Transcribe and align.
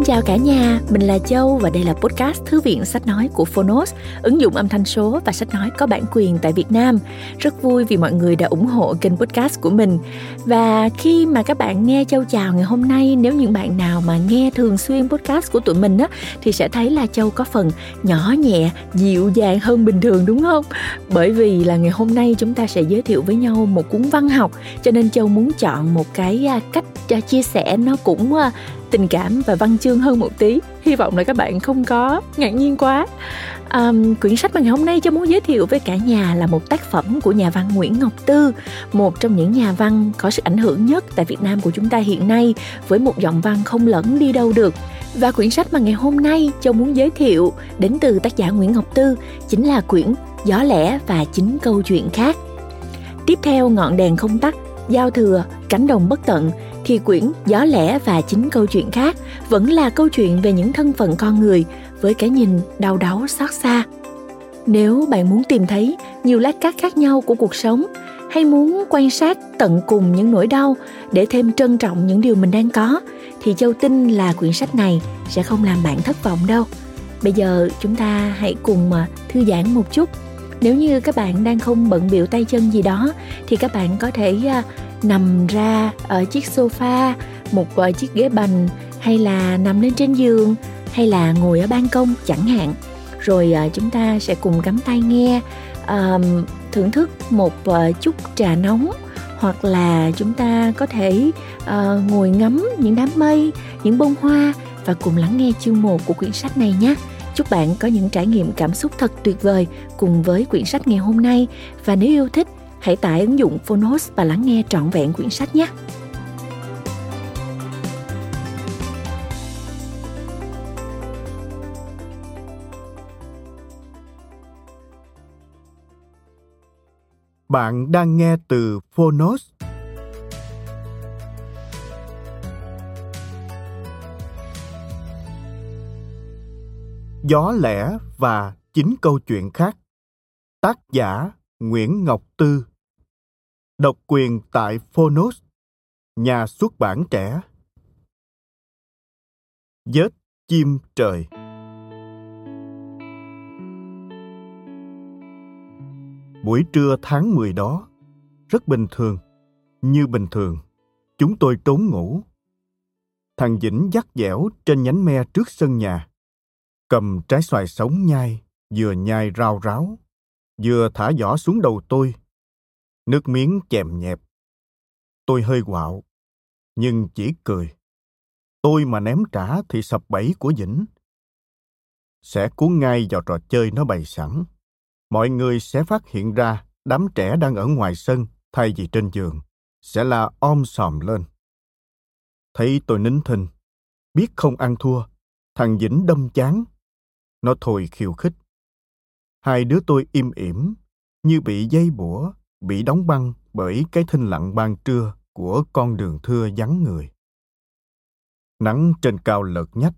Xin 0.00 0.06
chào 0.06 0.22
cả 0.22 0.36
nhà, 0.36 0.80
mình 0.90 1.02
là 1.02 1.18
Châu 1.18 1.56
và 1.56 1.70
đây 1.70 1.84
là 1.84 1.94
podcast 1.94 2.44
Thư 2.44 2.60
viện 2.60 2.84
Sách 2.84 3.06
Nói 3.06 3.28
của 3.32 3.44
Phonos, 3.44 3.92
ứng 4.22 4.40
dụng 4.40 4.56
âm 4.56 4.68
thanh 4.68 4.84
số 4.84 5.20
và 5.24 5.32
sách 5.32 5.54
nói 5.54 5.70
có 5.78 5.86
bản 5.86 6.02
quyền 6.12 6.38
tại 6.38 6.52
Việt 6.52 6.72
Nam. 6.72 6.98
Rất 7.38 7.62
vui 7.62 7.84
vì 7.84 7.96
mọi 7.96 8.12
người 8.12 8.36
đã 8.36 8.46
ủng 8.46 8.66
hộ 8.66 8.94
kênh 9.00 9.16
podcast 9.16 9.60
của 9.60 9.70
mình. 9.70 9.98
Và 10.44 10.88
khi 10.98 11.26
mà 11.26 11.42
các 11.42 11.58
bạn 11.58 11.86
nghe 11.86 12.04
Châu 12.04 12.24
chào 12.24 12.54
ngày 12.54 12.62
hôm 12.62 12.88
nay, 12.88 13.16
nếu 13.16 13.34
những 13.34 13.52
bạn 13.52 13.76
nào 13.76 14.02
mà 14.06 14.18
nghe 14.28 14.50
thường 14.54 14.78
xuyên 14.78 15.08
podcast 15.08 15.52
của 15.52 15.60
tụi 15.60 15.74
mình 15.74 15.98
á, 15.98 16.08
thì 16.42 16.52
sẽ 16.52 16.68
thấy 16.68 16.90
là 16.90 17.06
Châu 17.06 17.30
có 17.30 17.44
phần 17.44 17.70
nhỏ 18.02 18.34
nhẹ, 18.38 18.70
dịu 18.94 19.30
dàng 19.34 19.60
hơn 19.60 19.84
bình 19.84 20.00
thường 20.00 20.26
đúng 20.26 20.42
không? 20.42 20.64
Bởi 21.08 21.32
vì 21.32 21.64
là 21.64 21.76
ngày 21.76 21.90
hôm 21.90 22.14
nay 22.14 22.34
chúng 22.38 22.54
ta 22.54 22.66
sẽ 22.66 22.82
giới 22.82 23.02
thiệu 23.02 23.22
với 23.22 23.36
nhau 23.36 23.66
một 23.66 23.88
cuốn 23.90 24.02
văn 24.02 24.28
học, 24.28 24.52
cho 24.82 24.90
nên 24.90 25.10
Châu 25.10 25.28
muốn 25.28 25.50
chọn 25.58 25.94
một 25.94 26.06
cái 26.14 26.46
à, 26.46 26.60
cách 26.72 26.84
cho 27.08 27.20
chia 27.20 27.42
sẻ 27.42 27.76
nó 27.76 27.96
cũng 28.04 28.34
à, 28.34 28.52
tình 28.90 29.08
cảm 29.08 29.42
và 29.46 29.54
văn 29.54 29.78
chương 29.78 29.98
hơn 29.98 30.18
một 30.18 30.38
tí. 30.38 30.60
Hy 30.82 30.96
vọng 30.96 31.16
là 31.16 31.24
các 31.24 31.36
bạn 31.36 31.60
không 31.60 31.84
có 31.84 32.20
ngạc 32.36 32.50
nhiên 32.50 32.76
quá. 32.76 33.06
Um, 33.74 34.14
quyển 34.14 34.36
sách 34.36 34.54
mà 34.54 34.60
ngày 34.60 34.70
hôm 34.70 34.84
nay 34.84 35.00
cho 35.00 35.10
muốn 35.10 35.28
giới 35.28 35.40
thiệu 35.40 35.66
với 35.66 35.80
cả 35.80 35.96
nhà 35.96 36.34
là 36.34 36.46
một 36.46 36.68
tác 36.68 36.90
phẩm 36.90 37.20
của 37.20 37.32
nhà 37.32 37.50
văn 37.50 37.68
Nguyễn 37.74 37.98
Ngọc 37.98 38.12
Tư 38.26 38.52
một 38.92 39.20
trong 39.20 39.36
những 39.36 39.52
nhà 39.52 39.72
văn 39.72 40.10
có 40.18 40.30
sự 40.30 40.42
ảnh 40.44 40.56
hưởng 40.56 40.86
nhất 40.86 41.04
tại 41.14 41.24
Việt 41.24 41.42
Nam 41.42 41.60
của 41.60 41.70
chúng 41.70 41.88
ta 41.88 41.98
hiện 41.98 42.28
nay 42.28 42.54
với 42.88 42.98
một 42.98 43.18
giọng 43.18 43.40
văn 43.40 43.58
không 43.64 43.86
lẫn 43.86 44.18
đi 44.18 44.32
đâu 44.32 44.52
được. 44.52 44.74
Và 45.14 45.32
quyển 45.32 45.50
sách 45.50 45.72
mà 45.72 45.78
ngày 45.78 45.92
hôm 45.92 46.16
nay 46.16 46.50
Châu 46.60 46.72
muốn 46.72 46.96
giới 46.96 47.10
thiệu 47.10 47.52
đến 47.78 47.98
từ 48.00 48.18
tác 48.18 48.36
giả 48.36 48.50
Nguyễn 48.50 48.72
Ngọc 48.72 48.94
Tư 48.94 49.16
chính 49.48 49.66
là 49.66 49.80
quyển 49.80 50.14
Gió 50.44 50.62
lẻ 50.62 50.98
và 51.06 51.24
chính 51.32 51.58
câu 51.58 51.82
chuyện 51.82 52.10
khác. 52.12 52.36
Tiếp 53.26 53.38
theo 53.42 53.68
ngọn 53.68 53.96
đèn 53.96 54.16
không 54.16 54.38
tắt, 54.38 54.54
giao 54.88 55.10
thừa, 55.10 55.44
cánh 55.68 55.86
đồng 55.86 56.08
bất 56.08 56.20
tận 56.26 56.50
thì 56.84 56.98
quyển 56.98 57.32
Gió 57.46 57.64
lẻ 57.64 57.98
và 58.04 58.20
chính 58.20 58.50
câu 58.50 58.66
chuyện 58.66 58.90
khác 58.90 59.16
vẫn 59.48 59.70
là 59.70 59.90
câu 59.90 60.08
chuyện 60.08 60.40
về 60.40 60.52
những 60.52 60.72
thân 60.72 60.92
phận 60.92 61.16
con 61.16 61.40
người 61.40 61.64
với 62.00 62.14
cái 62.14 62.30
nhìn 62.30 62.60
đau 62.78 62.96
đớn 62.96 63.28
xót 63.28 63.52
xa. 63.52 63.84
Nếu 64.66 65.06
bạn 65.10 65.30
muốn 65.30 65.42
tìm 65.44 65.66
thấy 65.66 65.96
nhiều 66.24 66.38
lát 66.38 66.60
cắt 66.60 66.74
khác 66.78 66.96
nhau 66.96 67.20
của 67.20 67.34
cuộc 67.34 67.54
sống, 67.54 67.84
hay 68.30 68.44
muốn 68.44 68.84
quan 68.90 69.10
sát 69.10 69.38
tận 69.58 69.80
cùng 69.86 70.12
những 70.16 70.30
nỗi 70.30 70.46
đau 70.46 70.76
để 71.12 71.26
thêm 71.30 71.52
trân 71.52 71.78
trọng 71.78 72.06
những 72.06 72.20
điều 72.20 72.34
mình 72.34 72.50
đang 72.50 72.70
có, 72.70 73.00
thì 73.42 73.54
Châu 73.56 73.72
tin 73.72 74.08
là 74.08 74.32
quyển 74.32 74.52
sách 74.52 74.74
này 74.74 75.02
sẽ 75.28 75.42
không 75.42 75.64
làm 75.64 75.82
bạn 75.82 76.02
thất 76.02 76.24
vọng 76.24 76.38
đâu. 76.46 76.64
Bây 77.22 77.32
giờ 77.32 77.68
chúng 77.80 77.96
ta 77.96 78.34
hãy 78.38 78.54
cùng 78.62 78.90
mà 78.90 79.06
thư 79.28 79.44
giãn 79.44 79.74
một 79.74 79.92
chút. 79.92 80.08
Nếu 80.60 80.74
như 80.74 81.00
các 81.00 81.16
bạn 81.16 81.44
đang 81.44 81.58
không 81.58 81.90
bận 81.90 82.08
biểu 82.10 82.26
tay 82.26 82.44
chân 82.44 82.72
gì 82.72 82.82
đó, 82.82 83.12
thì 83.46 83.56
các 83.56 83.74
bạn 83.74 83.96
có 83.98 84.10
thể 84.10 84.36
à, 84.48 84.62
nằm 85.02 85.46
ra 85.46 85.92
ở 86.08 86.24
chiếc 86.24 86.44
sofa 86.44 87.12
một 87.52 87.66
chiếc 87.98 88.14
ghế 88.14 88.28
bành 88.28 88.68
hay 89.00 89.18
là 89.18 89.56
nằm 89.56 89.80
lên 89.80 89.94
trên 89.94 90.12
giường 90.12 90.54
hay 90.92 91.06
là 91.06 91.32
ngồi 91.32 91.60
ở 91.60 91.66
ban 91.66 91.88
công 91.88 92.14
chẳng 92.26 92.46
hạn. 92.46 92.74
Rồi 93.20 93.52
ờ, 93.52 93.68
chúng 93.72 93.90
ta 93.90 94.18
sẽ 94.18 94.34
cùng 94.34 94.62
cắm 94.62 94.78
tay 94.78 95.00
nghe 95.00 95.40
thưởng 96.72 96.90
thức 96.90 97.10
một 97.30 97.52
ờ, 97.64 97.92
chút 98.00 98.14
trà 98.34 98.54
nóng 98.54 98.90
hoặc 99.38 99.64
là 99.64 100.10
chúng 100.16 100.32
ta 100.32 100.72
có 100.76 100.86
thể 100.86 101.30
uh, 101.56 102.10
ngồi 102.10 102.30
ngắm 102.30 102.68
những 102.78 102.94
đám 102.94 103.08
mây 103.16 103.52
những 103.84 103.98
bông 103.98 104.14
hoa 104.20 104.52
và 104.84 104.94
cùng 104.94 105.16
lắng 105.16 105.36
nghe 105.36 105.52
chương 105.60 105.82
1 105.82 106.06
của 106.06 106.14
quyển 106.14 106.32
sách 106.32 106.58
này 106.58 106.74
nhé. 106.80 106.94
Chúc 107.34 107.50
bạn 107.50 107.74
có 107.80 107.88
những 107.88 108.10
trải 108.10 108.26
nghiệm 108.26 108.52
cảm 108.52 108.74
xúc 108.74 108.92
thật 108.98 109.12
tuyệt 109.24 109.42
vời 109.42 109.66
cùng 109.96 110.22
với 110.22 110.44
quyển 110.44 110.64
sách 110.64 110.88
ngày 110.88 110.98
hôm 110.98 111.16
nay. 111.16 111.46
Và 111.84 111.96
nếu 111.96 112.10
yêu 112.10 112.28
thích 112.28 112.48
Hãy 112.80 112.96
tải 112.96 113.20
ứng 113.20 113.38
dụng 113.38 113.58
Phonos 113.58 114.10
và 114.16 114.24
lắng 114.24 114.42
nghe 114.44 114.62
trọn 114.68 114.90
vẹn 114.90 115.12
quyển 115.12 115.30
sách 115.30 115.54
nhé. 115.54 115.66
Bạn 127.48 127.92
đang 127.92 128.16
nghe 128.16 128.36
từ 128.48 128.80
Phonos. 128.92 129.50
Gió 137.22 137.52
lẻ 137.52 137.98
và 138.18 138.52
chín 138.74 138.94
câu 139.00 139.18
chuyện 139.18 139.50
khác. 139.50 139.76
Tác 140.60 140.78
giả 140.92 141.30
Nguyễn 141.60 142.04
Ngọc 142.04 142.22
Tư 142.36 142.64
Độc 143.80 143.96
quyền 144.06 144.40
tại 144.52 144.78
Phonos, 144.92 145.42
nhà 146.16 146.46
xuất 146.46 146.78
bản 146.78 147.04
trẻ. 147.10 147.40
Vết 149.84 150.08
chim 150.48 150.78
trời 150.94 151.26
Buổi 156.44 156.64
trưa 156.72 156.96
tháng 157.02 157.34
10 157.34 157.52
đó, 157.52 157.88
rất 158.48 158.68
bình 158.68 158.86
thường, 158.90 159.18
như 159.82 160.06
bình 160.06 160.26
thường, 160.30 160.58
chúng 161.18 161.36
tôi 161.36 161.56
trốn 161.64 161.86
ngủ. 161.86 162.22
Thằng 163.36 163.58
Vĩnh 163.58 163.90
dắt 163.92 164.06
dẻo 164.14 164.48
trên 164.64 164.82
nhánh 164.82 165.04
me 165.04 165.24
trước 165.34 165.50
sân 165.50 165.78
nhà, 165.78 166.08
cầm 166.88 167.20
trái 167.28 167.42
xoài 167.42 167.66
sống 167.66 168.06
nhai, 168.06 168.42
vừa 168.76 168.92
nhai 168.92 169.30
rau 169.36 169.60
ráo, 169.62 169.98
vừa 170.62 170.88
thả 170.94 171.12
giỏ 171.12 171.36
xuống 171.36 171.60
đầu 171.60 171.80
tôi 171.88 172.14
nước 173.10 173.28
miếng 173.28 173.60
chèm 173.70 173.98
nhẹp. 173.98 174.20
Tôi 175.26 175.42
hơi 175.42 175.62
quạo, 175.66 176.04
nhưng 176.76 177.08
chỉ 177.14 177.32
cười. 177.44 177.74
Tôi 178.62 178.84
mà 178.84 179.00
ném 179.00 179.18
trả 179.32 179.62
thì 179.68 179.82
sập 179.82 180.02
bẫy 180.08 180.34
của 180.38 180.52
dĩnh 180.56 180.86
sẽ 182.22 182.48
cuốn 182.56 182.78
ngay 182.78 183.06
vào 183.10 183.20
trò 183.26 183.38
chơi 183.48 183.70
nó 183.70 183.84
bày 183.84 184.04
sẵn. 184.04 184.44
Mọi 185.10 185.30
người 185.30 185.60
sẽ 185.60 185.84
phát 185.84 186.08
hiện 186.08 186.34
ra 186.34 186.64
đám 186.84 187.06
trẻ 187.14 187.36
đang 187.36 187.54
ở 187.54 187.66
ngoài 187.66 187.94
sân 187.94 188.26
thay 188.52 188.74
vì 188.76 188.86
trên 188.92 189.10
giường, 189.10 189.40
sẽ 189.82 190.04
là 190.04 190.30
om 190.40 190.64
sòm 190.64 191.00
lên. 191.00 191.24
Thấy 192.54 192.80
tôi 192.86 192.98
nín 192.98 193.20
thinh, 193.24 193.46
biết 194.14 194.30
không 194.36 194.56
ăn 194.56 194.76
thua, 194.78 195.02
thằng 195.54 195.78
dĩnh 195.78 196.06
đâm 196.06 196.28
chán. 196.28 196.64
Nó 197.42 197.54
thôi 197.60 197.88
khiêu 197.92 198.12
khích. 198.12 198.32
Hai 199.40 199.64
đứa 199.64 199.78
tôi 199.86 200.06
im 200.12 200.30
ỉm, 200.36 200.74
như 201.22 201.40
bị 201.40 201.68
dây 201.70 201.90
bủa 201.90 202.32
bị 202.60 202.82
đóng 202.82 203.06
băng 203.06 203.32
bởi 203.52 203.84
cái 203.92 204.04
thinh 204.08 204.30
lặng 204.30 204.54
ban 204.54 204.76
trưa 204.76 205.14
của 205.32 205.64
con 205.72 205.96
đường 205.96 206.18
thưa 206.22 206.48
vắng 206.56 206.82
người. 206.82 207.10
Nắng 208.60 208.92
trên 209.02 209.18
cao 209.18 209.42
lợt 209.42 209.76
nhách, 209.76 209.94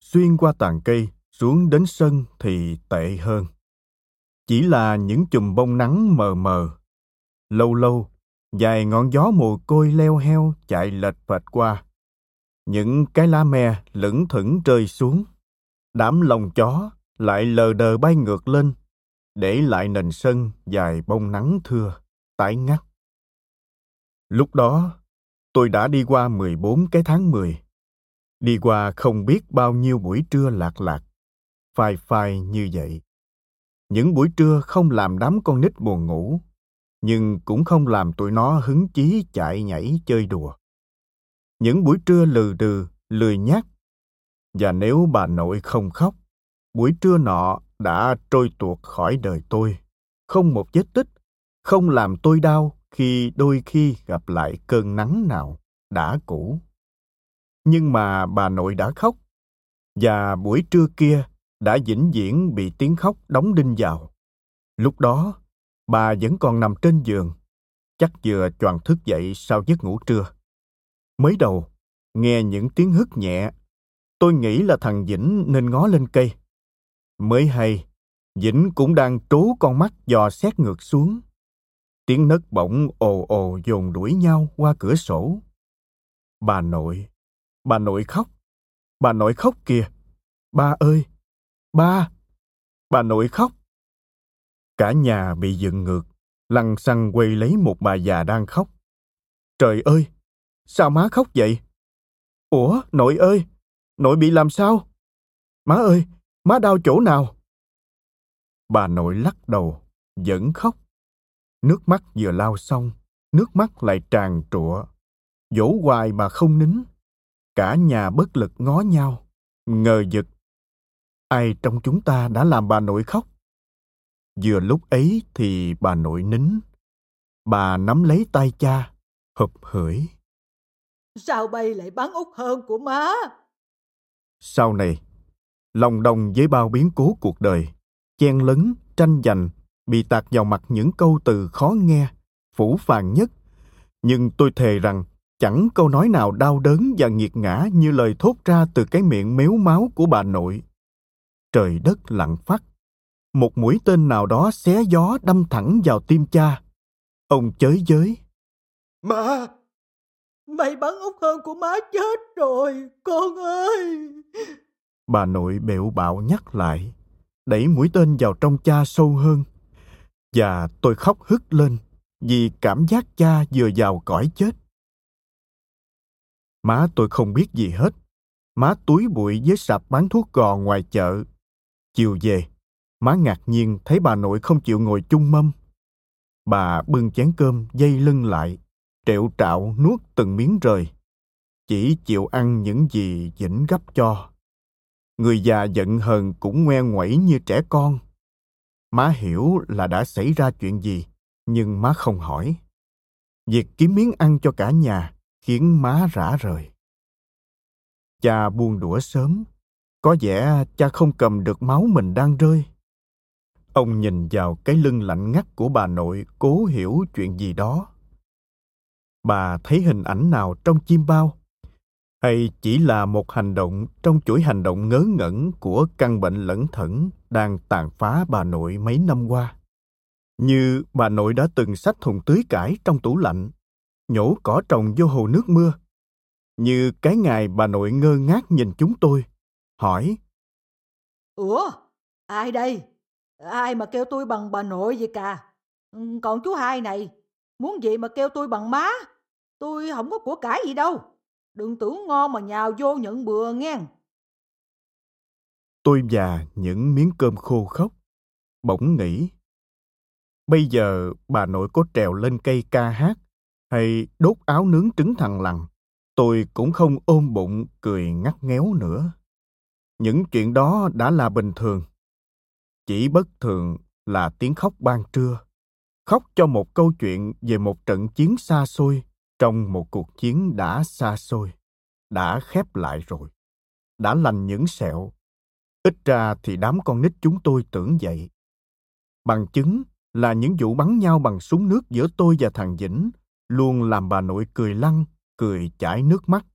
xuyên 0.00 0.36
qua 0.36 0.52
tàn 0.58 0.80
cây 0.84 1.08
xuống 1.30 1.70
đến 1.70 1.86
sân 1.86 2.24
thì 2.38 2.78
tệ 2.88 3.16
hơn. 3.16 3.46
Chỉ 4.46 4.62
là 4.62 4.96
những 4.96 5.26
chùm 5.26 5.54
bông 5.54 5.78
nắng 5.78 6.16
mờ 6.16 6.34
mờ. 6.34 6.70
Lâu 7.50 7.74
lâu, 7.74 8.10
vài 8.52 8.84
ngọn 8.84 9.12
gió 9.12 9.30
mồ 9.30 9.58
côi 9.66 9.92
leo 9.92 10.16
heo 10.16 10.54
chạy 10.66 10.90
lệch 10.90 11.16
phệch 11.26 11.44
qua. 11.50 11.84
Những 12.66 13.06
cái 13.06 13.28
lá 13.28 13.44
me 13.44 13.82
lững 13.92 14.28
thững 14.28 14.60
rơi 14.64 14.86
xuống. 14.86 15.24
Đám 15.94 16.20
lồng 16.20 16.50
chó 16.50 16.90
lại 17.18 17.44
lờ 17.44 17.72
đờ 17.72 17.98
bay 17.98 18.16
ngược 18.16 18.48
lên, 18.48 18.72
để 19.34 19.62
lại 19.62 19.88
nền 19.88 20.12
sân 20.12 20.50
dài 20.66 21.02
bông 21.06 21.32
nắng 21.32 21.60
thưa 21.64 22.00
tái 22.36 22.56
ngắt. 22.56 22.80
Lúc 24.28 24.54
đó, 24.54 25.00
tôi 25.52 25.68
đã 25.68 25.88
đi 25.88 26.04
qua 26.04 26.28
14 26.28 26.90
cái 26.90 27.02
tháng 27.04 27.30
10. 27.30 27.62
Đi 28.40 28.58
qua 28.58 28.92
không 28.96 29.24
biết 29.24 29.50
bao 29.50 29.72
nhiêu 29.72 29.98
buổi 29.98 30.24
trưa 30.30 30.50
lạc 30.50 30.80
lạc, 30.80 31.02
phai 31.76 31.96
phai 31.96 32.40
như 32.40 32.70
vậy. 32.72 33.02
Những 33.88 34.14
buổi 34.14 34.28
trưa 34.36 34.60
không 34.60 34.90
làm 34.90 35.18
đám 35.18 35.42
con 35.44 35.60
nít 35.60 35.78
buồn 35.78 36.06
ngủ, 36.06 36.40
nhưng 37.00 37.40
cũng 37.40 37.64
không 37.64 37.86
làm 37.86 38.12
tụi 38.12 38.30
nó 38.30 38.58
hứng 38.58 38.88
chí 38.88 39.26
chạy 39.32 39.62
nhảy 39.62 40.00
chơi 40.06 40.26
đùa. 40.26 40.54
Những 41.58 41.84
buổi 41.84 41.98
trưa 42.06 42.24
lừ 42.24 42.52
đừ, 42.52 42.86
lười 43.08 43.38
nhác. 43.38 43.66
Và 44.54 44.72
nếu 44.72 45.08
bà 45.12 45.26
nội 45.26 45.60
không 45.60 45.90
khóc, 45.90 46.14
buổi 46.74 46.94
trưa 47.00 47.18
nọ 47.18 47.60
đã 47.80 48.16
trôi 48.30 48.50
tuột 48.58 48.78
khỏi 48.82 49.16
đời 49.16 49.42
tôi, 49.48 49.78
không 50.28 50.54
một 50.54 50.66
vết 50.72 50.86
tích 50.92 51.06
không 51.62 51.90
làm 51.90 52.16
tôi 52.22 52.40
đau 52.40 52.76
khi 52.90 53.32
đôi 53.36 53.62
khi 53.66 53.96
gặp 54.06 54.28
lại 54.28 54.58
cơn 54.66 54.96
nắng 54.96 55.28
nào 55.28 55.60
đã 55.90 56.18
cũ. 56.26 56.58
Nhưng 57.64 57.92
mà 57.92 58.26
bà 58.26 58.48
nội 58.48 58.74
đã 58.74 58.90
khóc, 58.96 59.16
và 60.00 60.36
buổi 60.36 60.64
trưa 60.70 60.86
kia 60.96 61.24
đã 61.60 61.78
vĩnh 61.86 62.10
viễn 62.14 62.54
bị 62.54 62.72
tiếng 62.78 62.96
khóc 62.96 63.16
đóng 63.28 63.54
đinh 63.54 63.74
vào. 63.78 64.10
Lúc 64.76 65.00
đó, 65.00 65.42
bà 65.86 66.14
vẫn 66.20 66.38
còn 66.38 66.60
nằm 66.60 66.74
trên 66.82 67.02
giường, 67.02 67.32
chắc 67.98 68.12
vừa 68.24 68.48
choàng 68.60 68.78
thức 68.84 68.98
dậy 69.04 69.32
sau 69.34 69.62
giấc 69.66 69.84
ngủ 69.84 69.98
trưa. 70.06 70.26
Mới 71.18 71.36
đầu, 71.38 71.66
nghe 72.14 72.42
những 72.42 72.68
tiếng 72.68 72.92
hức 72.92 73.08
nhẹ, 73.16 73.50
tôi 74.18 74.34
nghĩ 74.34 74.62
là 74.62 74.76
thằng 74.80 75.06
Vĩnh 75.06 75.44
nên 75.48 75.70
ngó 75.70 75.86
lên 75.86 76.08
cây. 76.08 76.32
Mới 77.20 77.46
hay, 77.46 77.86
Vĩnh 78.34 78.70
cũng 78.74 78.94
đang 78.94 79.18
trố 79.30 79.56
con 79.60 79.78
mắt 79.78 79.92
dò 80.06 80.30
xét 80.30 80.58
ngược 80.58 80.82
xuống 80.82 81.20
tiếng 82.06 82.28
nấc 82.28 82.40
bỗng 82.52 82.88
ồ 82.98 83.26
ồ 83.28 83.58
dồn 83.64 83.92
đuổi 83.92 84.14
nhau 84.14 84.48
qua 84.56 84.74
cửa 84.78 84.94
sổ 84.94 85.38
bà 86.40 86.60
nội 86.60 87.08
bà 87.64 87.78
nội 87.78 88.04
khóc 88.04 88.28
bà 89.00 89.12
nội 89.12 89.34
khóc 89.34 89.54
kìa. 89.64 89.88
Ba 90.52 90.76
ơi, 90.78 91.04
ba, 91.72 92.10
bà 92.90 93.02
nội 93.02 93.28
khóc. 93.28 93.52
Cả 94.76 94.92
nhà 94.92 95.34
bị 95.34 95.54
dựng 95.54 95.84
ngược, 95.84 96.02
lăn 96.48 96.76
xăng 96.76 97.10
quay 97.12 97.28
lấy 97.28 97.56
một 97.56 97.76
bà 97.80 97.94
già 97.94 98.24
đang 98.24 98.46
khóc. 98.46 98.68
Trời 99.58 99.82
ơi, 99.84 100.06
sao 100.66 100.90
má 100.90 101.08
khóc 101.12 101.28
vậy? 101.34 101.58
Ủa, 102.50 102.82
nội 102.92 103.16
ơi, 103.16 103.44
nội 103.96 104.16
bị 104.16 104.30
làm 104.30 104.50
sao? 104.50 104.88
Má 105.64 105.74
ơi, 105.74 106.04
má 106.44 106.58
đau 106.58 106.78
chỗ 106.84 107.00
nào? 107.00 107.36
Bà 108.68 108.86
nội 108.86 109.14
lắc 109.14 109.48
đầu, 109.48 109.82
vẫn 110.16 110.52
khóc. 110.52 110.76
Nước 111.62 111.78
mắt 111.86 112.02
vừa 112.14 112.32
lao 112.32 112.56
xong, 112.56 112.90
nước 113.32 113.56
mắt 113.56 113.82
lại 113.82 114.00
tràn 114.10 114.42
trụa. 114.50 114.84
Dỗ 115.50 115.72
hoài 115.82 116.12
mà 116.12 116.28
không 116.28 116.58
nín. 116.58 116.82
Cả 117.54 117.74
nhà 117.74 118.10
bất 118.10 118.36
lực 118.36 118.52
ngó 118.58 118.80
nhau, 118.80 119.26
ngờ 119.66 120.04
vực. 120.12 120.26
Ai 121.28 121.54
trong 121.62 121.80
chúng 121.82 122.00
ta 122.00 122.28
đã 122.28 122.44
làm 122.44 122.68
bà 122.68 122.80
nội 122.80 123.04
khóc? 123.04 123.26
Vừa 124.44 124.60
lúc 124.60 124.90
ấy 124.90 125.22
thì 125.34 125.74
bà 125.80 125.94
nội 125.94 126.22
nín. 126.22 126.60
Bà 127.44 127.76
nắm 127.76 128.02
lấy 128.02 128.26
tay 128.32 128.52
cha, 128.58 128.92
hụp 129.38 129.52
hửi. 129.62 130.06
Sao 131.16 131.46
bay 131.46 131.74
lại 131.74 131.90
bắn 131.90 132.12
út 132.12 132.28
hơn 132.34 132.62
của 132.66 132.78
má? 132.78 133.12
Sau 134.40 134.72
này, 134.72 135.02
lòng 135.74 136.02
đồng 136.02 136.32
với 136.32 136.48
bao 136.48 136.68
biến 136.68 136.90
cố 136.94 137.16
cuộc 137.20 137.40
đời, 137.40 137.68
chen 138.18 138.38
lấn, 138.38 138.74
tranh 138.96 139.20
giành, 139.24 139.50
bị 139.86 140.02
tạt 140.02 140.24
vào 140.30 140.44
mặt 140.44 140.62
những 140.68 140.92
câu 140.92 141.18
từ 141.24 141.48
khó 141.48 141.74
nghe, 141.78 142.08
phủ 142.56 142.76
phàng 142.76 143.12
nhất. 143.12 143.30
Nhưng 144.02 144.30
tôi 144.30 144.50
thề 144.56 144.78
rằng 144.78 145.04
chẳng 145.38 145.68
câu 145.74 145.88
nói 145.88 146.08
nào 146.08 146.32
đau 146.32 146.60
đớn 146.60 146.94
và 146.98 147.08
nghiệt 147.08 147.36
ngã 147.36 147.66
như 147.72 147.90
lời 147.90 148.14
thốt 148.18 148.36
ra 148.44 148.66
từ 148.74 148.84
cái 148.84 149.02
miệng 149.02 149.36
méo 149.36 149.56
máu 149.56 149.90
của 149.94 150.06
bà 150.06 150.22
nội. 150.22 150.62
Trời 151.52 151.78
đất 151.78 152.12
lặng 152.12 152.36
phát. 152.36 152.62
Một 153.34 153.58
mũi 153.58 153.78
tên 153.84 154.08
nào 154.08 154.26
đó 154.26 154.50
xé 154.50 154.82
gió 154.82 155.18
đâm 155.22 155.44
thẳng 155.50 155.80
vào 155.84 156.00
tim 156.00 156.26
cha. 156.26 156.62
Ông 157.28 157.52
chới 157.58 157.82
giới. 157.86 158.16
Má! 159.02 159.46
Mày 160.46 160.76
bắn 160.76 160.94
út 160.94 161.16
hơn 161.22 161.40
của 161.44 161.54
má 161.54 161.72
chết 161.92 162.20
rồi, 162.36 162.88
con 163.02 163.36
ơi! 163.36 164.12
Bà 165.10 165.26
nội 165.26 165.58
bẹo 165.58 165.90
bạo 165.90 166.20
nhắc 166.20 166.54
lại, 166.54 166.92
đẩy 167.46 167.68
mũi 167.68 167.90
tên 167.92 168.16
vào 168.20 168.34
trong 168.40 168.58
cha 168.58 168.84
sâu 168.84 169.16
hơn. 169.16 169.44
Và 170.36 170.68
tôi 170.80 170.94
khóc 170.94 171.18
hức 171.22 171.52
lên 171.52 171.78
vì 172.20 172.50
cảm 172.60 172.86
giác 172.88 173.06
cha 173.16 173.44
vừa 173.54 173.68
vào 173.76 174.02
cõi 174.04 174.30
chết. 174.34 174.56
Má 176.62 176.86
tôi 176.94 177.08
không 177.10 177.32
biết 177.32 177.52
gì 177.52 177.68
hết. 177.68 177.90
Má 178.54 178.74
túi 178.86 179.08
bụi 179.08 179.42
với 179.46 179.56
sạp 179.56 179.82
bán 179.90 180.08
thuốc 180.08 180.32
gò 180.32 180.56
ngoài 180.56 180.84
chợ. 180.90 181.24
Chiều 181.94 182.18
về, 182.22 182.44
má 183.00 183.14
ngạc 183.14 183.40
nhiên 183.46 183.78
thấy 183.84 184.00
bà 184.00 184.14
nội 184.14 184.40
không 184.42 184.60
chịu 184.60 184.80
ngồi 184.80 185.02
chung 185.08 185.30
mâm. 185.30 185.52
Bà 186.44 186.82
bưng 186.82 187.10
chén 187.10 187.32
cơm 187.36 187.66
dây 187.72 188.00
lưng 188.00 188.24
lại, 188.24 188.58
trẹo 189.06 189.30
trạo 189.38 189.74
nuốt 189.78 190.00
từng 190.14 190.36
miếng 190.36 190.58
rời. 190.58 190.88
Chỉ 191.68 191.96
chịu 192.04 192.26
ăn 192.26 192.62
những 192.62 192.88
gì 192.90 193.32
dĩnh 193.38 193.66
gấp 193.68 193.94
cho. 193.94 194.29
Người 195.20 195.40
già 195.40 195.64
giận 195.64 195.98
hờn 195.98 196.34
cũng 196.34 196.64
ngoe 196.64 196.80
ngoẩy 196.82 197.16
như 197.16 197.38
trẻ 197.38 197.62
con. 197.68 197.98
Má 198.90 199.08
hiểu 199.08 199.58
là 199.68 199.86
đã 199.86 200.04
xảy 200.04 200.32
ra 200.32 200.50
chuyện 200.50 200.80
gì, 200.82 201.06
nhưng 201.46 201.82
má 201.82 201.92
không 201.92 202.18
hỏi. 202.18 202.56
Việc 203.46 203.66
kiếm 203.78 203.94
miếng 203.94 204.12
ăn 204.18 204.38
cho 204.42 204.52
cả 204.52 204.70
nhà 204.70 205.14
khiến 205.40 205.82
má 205.82 206.06
rã 206.12 206.36
rời. 206.36 206.70
Cha 208.22 208.50
buông 208.50 208.80
đũa 208.80 209.00
sớm, 209.00 209.44
có 210.02 210.16
vẻ 210.20 210.64
cha 210.76 210.88
không 210.88 211.12
cầm 211.12 211.44
được 211.44 211.62
máu 211.62 211.86
mình 211.88 212.14
đang 212.14 212.36
rơi. 212.36 212.64
Ông 213.72 214.00
nhìn 214.00 214.28
vào 214.30 214.58
cái 214.64 214.76
lưng 214.76 215.02
lạnh 215.02 215.32
ngắt 215.32 215.56
của 215.56 215.68
bà 215.68 215.86
nội 215.86 216.26
cố 216.38 216.64
hiểu 216.64 217.04
chuyện 217.14 217.40
gì 217.40 217.52
đó. 217.52 217.86
Bà 219.22 219.58
thấy 219.64 219.82
hình 219.82 220.02
ảnh 220.02 220.30
nào 220.30 220.54
trong 220.64 220.80
chim 220.80 221.06
bao? 221.06 221.39
Hay 222.22 222.50
chỉ 222.62 222.78
là 222.78 223.06
một 223.06 223.32
hành 223.32 223.54
động 223.54 223.86
trong 224.02 224.20
chuỗi 224.20 224.42
hành 224.42 224.62
động 224.62 224.88
ngớ 224.88 225.04
ngẩn 225.08 225.52
của 225.60 225.86
căn 225.98 226.20
bệnh 226.20 226.34
lẩn 226.34 226.66
thẩn 226.72 227.10
đang 227.30 227.58
tàn 227.68 227.90
phá 227.98 228.24
bà 228.28 228.44
nội 228.44 228.78
mấy 228.78 228.98
năm 228.98 229.28
qua? 229.28 229.54
Như 230.38 230.82
bà 230.94 231.08
nội 231.08 231.34
đã 231.34 231.48
từng 231.54 231.76
xách 231.76 232.00
thùng 232.00 232.20
tưới 232.26 232.42
cải 232.48 232.76
trong 232.84 232.98
tủ 232.98 233.16
lạnh, 233.16 233.50
nhổ 234.08 234.36
cỏ 234.42 234.62
trồng 234.68 234.94
vô 234.96 235.06
hồ 235.06 235.26
nước 235.26 235.48
mưa. 235.48 235.72
Như 236.56 236.92
cái 237.02 237.16
ngày 237.16 237.48
bà 237.48 237.66
nội 237.66 237.92
ngơ 237.92 238.16
ngác 238.16 238.44
nhìn 238.48 238.72
chúng 238.78 238.94
tôi, 239.00 239.24
hỏi. 239.80 240.16
Ủa, 241.34 241.70
ai 242.26 242.52
đây? 242.52 242.82
Ai 243.38 243.74
mà 243.74 243.86
kêu 243.86 244.04
tôi 244.04 244.26
bằng 244.26 244.50
bà 244.50 244.62
nội 244.62 244.96
vậy 244.98 245.10
cả? 245.14 245.52
Ừ, 245.90 246.00
còn 246.22 246.40
chú 246.44 246.54
hai 246.54 246.80
này, 246.80 247.10
muốn 247.58 247.82
gì 247.82 247.96
mà 247.96 248.08
kêu 248.08 248.28
tôi 248.28 248.48
bằng 248.48 248.70
má? 248.70 248.88
Tôi 249.58 249.90
không 249.94 250.10
có 250.10 250.18
của 250.18 250.36
cải 250.36 250.60
gì 250.66 250.74
đâu. 250.74 251.09
Đừng 251.60 251.78
tưởng 251.78 251.98
ngon 252.08 252.32
mà 252.32 252.40
nhào 252.40 252.72
vô 252.78 252.96
nhận 252.96 253.24
bừa 253.24 253.52
nghe. 253.52 253.80
Tôi 255.82 256.02
và 256.10 256.46
những 256.54 256.94
miếng 256.94 257.10
cơm 257.18 257.36
khô 257.36 257.64
khốc, 257.64 257.92
bỗng 258.62 258.96
nghĩ. 258.96 259.28
Bây 260.46 260.66
giờ 260.66 261.12
bà 261.28 261.46
nội 261.46 261.68
có 261.72 261.84
trèo 261.94 262.12
lên 262.12 262.38
cây 262.38 262.64
ca 262.70 262.90
hát 262.90 263.18
hay 263.70 264.06
đốt 264.18 264.36
áo 264.46 264.66
nướng 264.66 264.90
trứng 264.96 265.14
thằng 265.14 265.40
lằn, 265.40 265.56
tôi 266.14 266.46
cũng 266.54 266.72
không 266.72 266.96
ôm 267.06 267.34
bụng 267.34 267.66
cười 267.80 268.12
ngắt 268.12 268.34
ngéo 268.44 268.74
nữa. 268.74 269.12
Những 269.98 270.24
chuyện 270.32 270.54
đó 270.54 270.88
đã 270.94 271.10
là 271.10 271.28
bình 271.28 271.52
thường. 271.56 271.82
Chỉ 272.86 273.08
bất 273.08 273.26
thường 273.40 273.76
là 274.06 274.30
tiếng 274.38 274.54
khóc 274.54 274.74
ban 274.78 275.02
trưa. 275.12 275.40
Khóc 276.06 276.22
cho 276.34 276.46
một 276.46 276.74
câu 276.74 276.92
chuyện 276.98 277.32
về 277.42 277.58
một 277.58 277.86
trận 277.86 278.08
chiến 278.08 278.36
xa 278.36 278.66
xôi 278.66 279.02
trong 279.40 279.72
một 279.72 279.90
cuộc 279.90 280.16
chiến 280.16 280.56
đã 280.56 280.84
xa 280.84 281.16
xôi, 281.16 281.52
đã 282.10 282.40
khép 282.40 282.76
lại 282.76 283.00
rồi, 283.06 283.30
đã 283.98 284.14
lành 284.14 284.46
những 284.46 284.66
sẹo. 284.66 285.12
Ít 285.82 285.94
ra 286.04 286.34
thì 286.42 286.56
đám 286.56 286.78
con 286.84 287.02
nít 287.02 287.12
chúng 287.20 287.40
tôi 287.44 287.64
tưởng 287.70 287.98
vậy. 288.00 288.30
Bằng 289.24 289.46
chứng 289.46 289.82
là 290.12 290.32
những 290.32 290.56
vụ 290.60 290.74
bắn 290.74 290.98
nhau 290.98 291.18
bằng 291.18 291.40
súng 291.40 291.68
nước 291.68 291.80
giữa 291.90 292.06
tôi 292.16 292.36
và 292.38 292.50
thằng 292.54 292.76
Vĩnh 292.76 293.10
luôn 293.48 293.82
làm 293.82 294.08
bà 294.08 294.20
nội 294.20 294.46
cười 294.54 294.74
lăn, 294.74 295.04
cười 295.36 295.72
chảy 295.78 296.02
nước 296.02 296.28
mắt. 296.28 296.46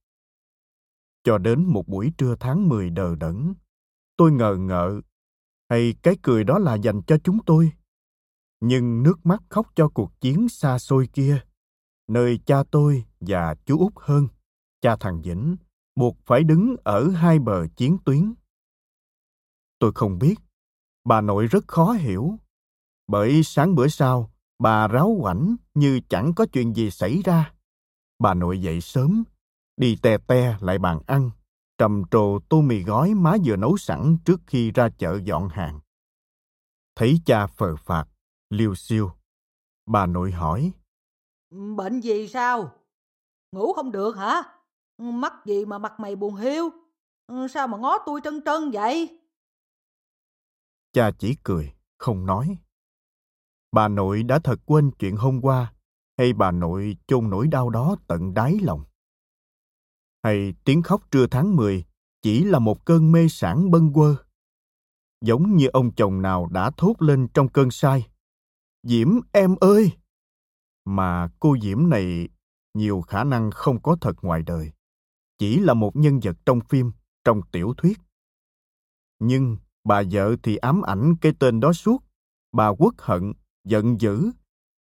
Cho 1.23 1.37
đến 1.37 1.65
một 1.65 1.87
buổi 1.87 2.11
trưa 2.17 2.35
tháng 2.39 2.69
10 2.69 2.89
đờ 2.89 3.15
đẫn, 3.15 3.53
tôi 4.17 4.31
ngờ 4.31 4.55
ngợ, 4.59 5.01
hay 5.69 5.95
cái 6.03 6.17
cười 6.21 6.43
đó 6.43 6.59
là 6.59 6.75
dành 6.75 7.01
cho 7.07 7.17
chúng 7.23 7.43
tôi. 7.45 7.71
Nhưng 8.59 9.03
nước 9.03 9.25
mắt 9.25 9.43
khóc 9.49 9.67
cho 9.75 9.89
cuộc 9.89 10.21
chiến 10.21 10.49
xa 10.49 10.79
xôi 10.79 11.09
kia, 11.13 11.45
nơi 12.07 12.39
cha 12.45 12.63
tôi 12.71 13.05
và 13.19 13.55
chú 13.65 13.79
út 13.79 13.93
hơn, 13.95 14.27
cha 14.81 14.95
thằng 14.99 15.21
Vĩnh, 15.21 15.55
buộc 15.95 16.17
phải 16.25 16.43
đứng 16.43 16.75
ở 16.83 17.09
hai 17.09 17.39
bờ 17.39 17.67
chiến 17.75 17.97
tuyến. 18.05 18.33
Tôi 19.79 19.91
không 19.95 20.19
biết, 20.19 20.35
bà 21.03 21.21
nội 21.21 21.47
rất 21.47 21.67
khó 21.67 21.91
hiểu, 21.91 22.35
bởi 23.07 23.43
sáng 23.43 23.75
bữa 23.75 23.87
sau, 23.87 24.31
bà 24.59 24.87
ráo 24.87 25.17
quảnh 25.21 25.55
như 25.73 25.99
chẳng 26.09 26.33
có 26.35 26.45
chuyện 26.53 26.75
gì 26.75 26.91
xảy 26.91 27.21
ra. 27.23 27.53
Bà 28.19 28.33
nội 28.33 28.61
dậy 28.61 28.81
sớm, 28.81 29.23
đi 29.77 29.97
tè 30.01 30.17
te 30.17 30.57
lại 30.61 30.77
bàn 30.77 30.99
ăn, 31.07 31.31
trầm 31.77 32.03
trồ 32.11 32.39
tô 32.49 32.61
mì 32.61 32.83
gói 32.83 33.13
má 33.13 33.35
vừa 33.45 33.55
nấu 33.55 33.77
sẵn 33.77 34.17
trước 34.25 34.41
khi 34.47 34.71
ra 34.71 34.89
chợ 34.97 35.19
dọn 35.23 35.49
hàng. 35.49 35.79
Thấy 36.95 37.21
cha 37.25 37.47
phờ 37.47 37.75
phạt, 37.75 38.07
liêu 38.49 38.75
xiêu, 38.75 39.11
Bà 39.85 40.05
nội 40.05 40.31
hỏi. 40.31 40.71
Bệnh 41.55 41.99
gì 41.99 42.27
sao? 42.27 42.71
Ngủ 43.51 43.73
không 43.73 43.91
được 43.91 44.17
hả? 44.17 44.43
Mắt 44.97 45.33
gì 45.45 45.65
mà 45.65 45.77
mặt 45.77 45.99
mày 45.99 46.15
buồn 46.15 46.35
hiu? 46.35 46.69
Sao 47.49 47.67
mà 47.67 47.77
ngó 47.77 47.97
tôi 48.05 48.21
trân 48.23 48.41
trân 48.45 48.71
vậy? 48.71 49.19
Cha 50.93 51.11
chỉ 51.19 51.35
cười, 51.43 51.73
không 51.97 52.25
nói. 52.25 52.57
Bà 53.71 53.87
nội 53.87 54.23
đã 54.23 54.39
thật 54.39 54.59
quên 54.65 54.91
chuyện 54.99 55.15
hôm 55.15 55.41
qua, 55.41 55.73
hay 56.17 56.33
bà 56.33 56.51
nội 56.51 56.97
chôn 57.07 57.29
nỗi 57.29 57.47
đau 57.47 57.69
đó 57.69 57.95
tận 58.07 58.33
đáy 58.33 58.57
lòng? 58.61 58.83
Hay 60.23 60.53
tiếng 60.63 60.81
khóc 60.81 61.11
trưa 61.11 61.27
tháng 61.31 61.55
10 61.55 61.85
chỉ 62.21 62.43
là 62.43 62.59
một 62.59 62.85
cơn 62.85 63.11
mê 63.11 63.27
sản 63.29 63.71
bâng 63.71 63.93
quơ? 63.93 64.15
Giống 65.21 65.55
như 65.55 65.67
ông 65.67 65.91
chồng 65.91 66.21
nào 66.21 66.47
đã 66.51 66.71
thốt 66.77 66.95
lên 66.99 67.27
trong 67.33 67.49
cơn 67.49 67.71
say. 67.71 68.07
Diễm 68.83 69.19
em 69.31 69.55
ơi! 69.59 69.91
Mà 70.85 71.29
cô 71.39 71.55
Diễm 71.61 71.89
này 71.89 72.29
nhiều 72.73 73.01
khả 73.01 73.23
năng 73.23 73.51
không 73.51 73.81
có 73.81 73.97
thật 74.01 74.15
ngoài 74.21 74.43
đời. 74.43 74.71
Chỉ 75.37 75.59
là 75.59 75.73
một 75.73 75.95
nhân 75.95 76.19
vật 76.23 76.37
trong 76.45 76.59
phim, 76.61 76.91
trong 77.23 77.41
tiểu 77.51 77.73
thuyết. 77.77 77.99
Nhưng 79.19 79.57
bà 79.83 80.03
vợ 80.11 80.35
thì 80.43 80.55
ám 80.55 80.81
ảnh 80.81 81.15
cái 81.21 81.33
tên 81.39 81.59
đó 81.59 81.73
suốt. 81.73 82.03
Bà 82.51 82.67
quốc 82.67 82.93
hận 82.97 83.33
giận 83.63 84.01
dữ 84.01 84.31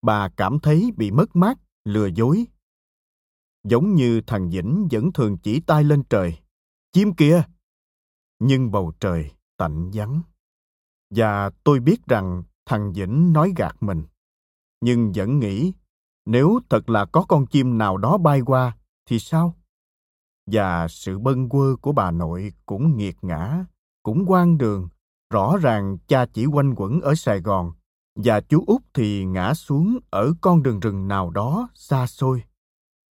bà 0.02 0.28
cảm 0.28 0.58
thấy 0.58 0.90
bị 0.96 1.10
mất 1.10 1.36
mát 1.36 1.58
lừa 1.84 2.06
dối 2.06 2.46
giống 3.64 3.94
như 3.94 4.20
thằng 4.26 4.50
vĩnh 4.50 4.88
vẫn 4.90 5.12
thường 5.12 5.38
chỉ 5.38 5.60
tay 5.60 5.84
lên 5.84 6.02
trời 6.10 6.38
chim 6.92 7.14
kìa 7.14 7.42
nhưng 8.38 8.70
bầu 8.70 8.92
trời 9.00 9.30
tạnh 9.56 9.90
vắng. 9.94 10.22
Và 11.10 11.50
tôi 11.64 11.80
biết 11.80 12.06
rằng 12.06 12.42
thằng 12.66 12.92
Vĩnh 12.92 13.32
nói 13.32 13.52
gạt 13.56 13.76
mình. 13.80 14.02
Nhưng 14.80 15.12
vẫn 15.14 15.38
nghĩ, 15.38 15.72
nếu 16.26 16.60
thật 16.70 16.90
là 16.90 17.04
có 17.04 17.24
con 17.28 17.46
chim 17.46 17.78
nào 17.78 17.96
đó 17.96 18.18
bay 18.18 18.40
qua, 18.40 18.76
thì 19.06 19.18
sao? 19.18 19.54
Và 20.46 20.88
sự 20.88 21.18
bâng 21.18 21.48
quơ 21.48 21.76
của 21.80 21.92
bà 21.92 22.10
nội 22.10 22.52
cũng 22.66 22.96
nghiệt 22.96 23.16
ngã, 23.22 23.64
cũng 24.02 24.24
quan 24.26 24.58
đường. 24.58 24.88
Rõ 25.30 25.56
ràng 25.56 25.98
cha 26.08 26.26
chỉ 26.26 26.46
quanh 26.46 26.74
quẩn 26.74 27.00
ở 27.00 27.14
Sài 27.14 27.40
Gòn, 27.40 27.72
và 28.14 28.40
chú 28.40 28.64
út 28.66 28.82
thì 28.94 29.24
ngã 29.24 29.54
xuống 29.54 29.98
ở 30.10 30.32
con 30.40 30.62
đường 30.62 30.80
rừng 30.80 31.08
nào 31.08 31.30
đó 31.30 31.68
xa 31.74 32.06
xôi. 32.06 32.42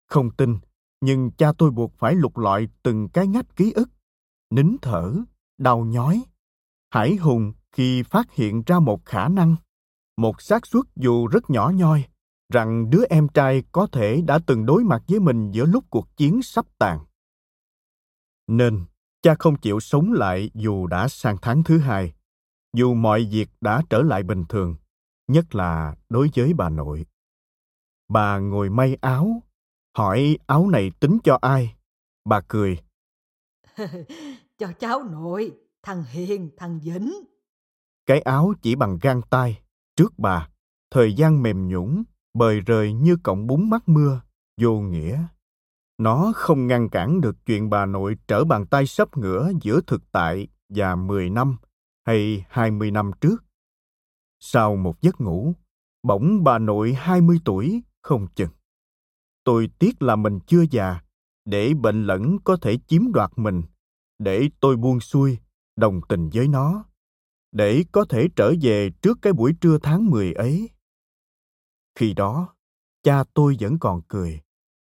Không 0.08 0.30
tin, 0.30 0.58
nhưng 1.00 1.30
cha 1.30 1.52
tôi 1.58 1.70
buộc 1.70 1.92
phải 1.98 2.14
lục 2.14 2.38
lọi 2.38 2.68
từng 2.82 3.08
cái 3.08 3.26
ngách 3.26 3.56
ký 3.56 3.72
ức, 3.72 3.88
nín 4.50 4.76
thở, 4.82 5.14
đau 5.58 5.84
nhói. 5.84 6.22
Hải 6.90 7.16
hùng 7.16 7.52
khi 7.72 8.02
phát 8.02 8.32
hiện 8.32 8.62
ra 8.66 8.78
một 8.78 9.04
khả 9.04 9.28
năng, 9.28 9.56
một 10.16 10.42
xác 10.42 10.66
suất 10.66 10.84
dù 10.96 11.26
rất 11.26 11.50
nhỏ 11.50 11.70
nhoi, 11.74 12.04
rằng 12.52 12.90
đứa 12.90 13.04
em 13.10 13.28
trai 13.28 13.62
có 13.72 13.86
thể 13.86 14.22
đã 14.22 14.38
từng 14.46 14.66
đối 14.66 14.84
mặt 14.84 15.02
với 15.08 15.20
mình 15.20 15.50
giữa 15.50 15.66
lúc 15.66 15.84
cuộc 15.90 16.16
chiến 16.16 16.42
sắp 16.42 16.66
tàn. 16.78 16.98
Nên, 18.46 18.84
cha 19.22 19.34
không 19.38 19.56
chịu 19.56 19.80
sống 19.80 20.12
lại 20.12 20.50
dù 20.54 20.86
đã 20.86 21.08
sang 21.08 21.36
tháng 21.42 21.64
thứ 21.64 21.78
hai, 21.78 22.12
dù 22.72 22.94
mọi 22.94 23.28
việc 23.30 23.48
đã 23.60 23.82
trở 23.90 24.02
lại 24.02 24.22
bình 24.22 24.44
thường, 24.48 24.76
nhất 25.28 25.54
là 25.54 25.96
đối 26.08 26.30
với 26.36 26.54
bà 26.54 26.68
nội. 26.68 27.06
Bà 28.08 28.38
ngồi 28.38 28.70
may 28.70 28.96
áo, 29.00 29.42
hỏi 29.96 30.38
áo 30.46 30.68
này 30.68 30.90
tính 31.00 31.18
cho 31.24 31.38
ai. 31.42 31.74
Bà 32.24 32.40
cười. 32.48 32.78
cho 34.58 34.72
cháu 34.78 35.02
nội, 35.02 35.52
thằng 35.82 36.04
Hiền, 36.04 36.50
thằng 36.56 36.80
Vĩnh. 36.80 37.12
Cái 38.06 38.20
áo 38.20 38.54
chỉ 38.62 38.74
bằng 38.74 38.98
gang 39.02 39.22
tay, 39.30 39.62
trước 39.96 40.12
bà, 40.18 40.48
thời 40.90 41.14
gian 41.14 41.42
mềm 41.42 41.68
nhũn, 41.68 42.02
bời 42.34 42.60
rời 42.60 42.92
như 42.92 43.16
cọng 43.16 43.46
bún 43.46 43.70
mắt 43.70 43.88
mưa, 43.88 44.20
vô 44.60 44.80
nghĩa. 44.80 45.24
Nó 45.98 46.32
không 46.34 46.66
ngăn 46.66 46.88
cản 46.88 47.20
được 47.20 47.36
chuyện 47.46 47.70
bà 47.70 47.86
nội 47.86 48.16
trở 48.28 48.44
bàn 48.44 48.66
tay 48.66 48.86
sấp 48.86 49.16
ngửa 49.16 49.52
giữa 49.62 49.80
thực 49.86 50.12
tại 50.12 50.48
và 50.68 50.96
10 50.96 51.30
năm 51.30 51.56
hay 52.06 52.44
20 52.48 52.90
năm 52.90 53.10
trước. 53.20 53.44
Sau 54.40 54.76
một 54.76 55.00
giấc 55.00 55.20
ngủ, 55.20 55.54
bỗng 56.02 56.44
bà 56.44 56.58
nội 56.58 56.94
20 56.94 57.38
tuổi 57.44 57.82
không 58.02 58.26
chừng. 58.34 58.50
Tôi 59.44 59.70
tiếc 59.78 60.02
là 60.02 60.16
mình 60.16 60.38
chưa 60.46 60.64
già, 60.70 61.00
để 61.44 61.74
bệnh 61.74 62.06
lẫn 62.06 62.38
có 62.44 62.56
thể 62.56 62.78
chiếm 62.86 63.12
đoạt 63.12 63.30
mình, 63.36 63.62
để 64.18 64.48
tôi 64.60 64.76
buông 64.76 65.00
xuôi, 65.00 65.38
đồng 65.76 66.00
tình 66.08 66.30
với 66.32 66.48
nó, 66.48 66.84
để 67.52 67.84
có 67.92 68.04
thể 68.08 68.28
trở 68.36 68.54
về 68.62 68.90
trước 68.90 69.18
cái 69.22 69.32
buổi 69.32 69.54
trưa 69.60 69.78
tháng 69.82 70.10
10 70.10 70.32
ấy. 70.32 70.68
Khi 71.94 72.14
đó, 72.14 72.54
cha 73.02 73.24
tôi 73.34 73.56
vẫn 73.60 73.78
còn 73.78 74.02
cười, 74.08 74.40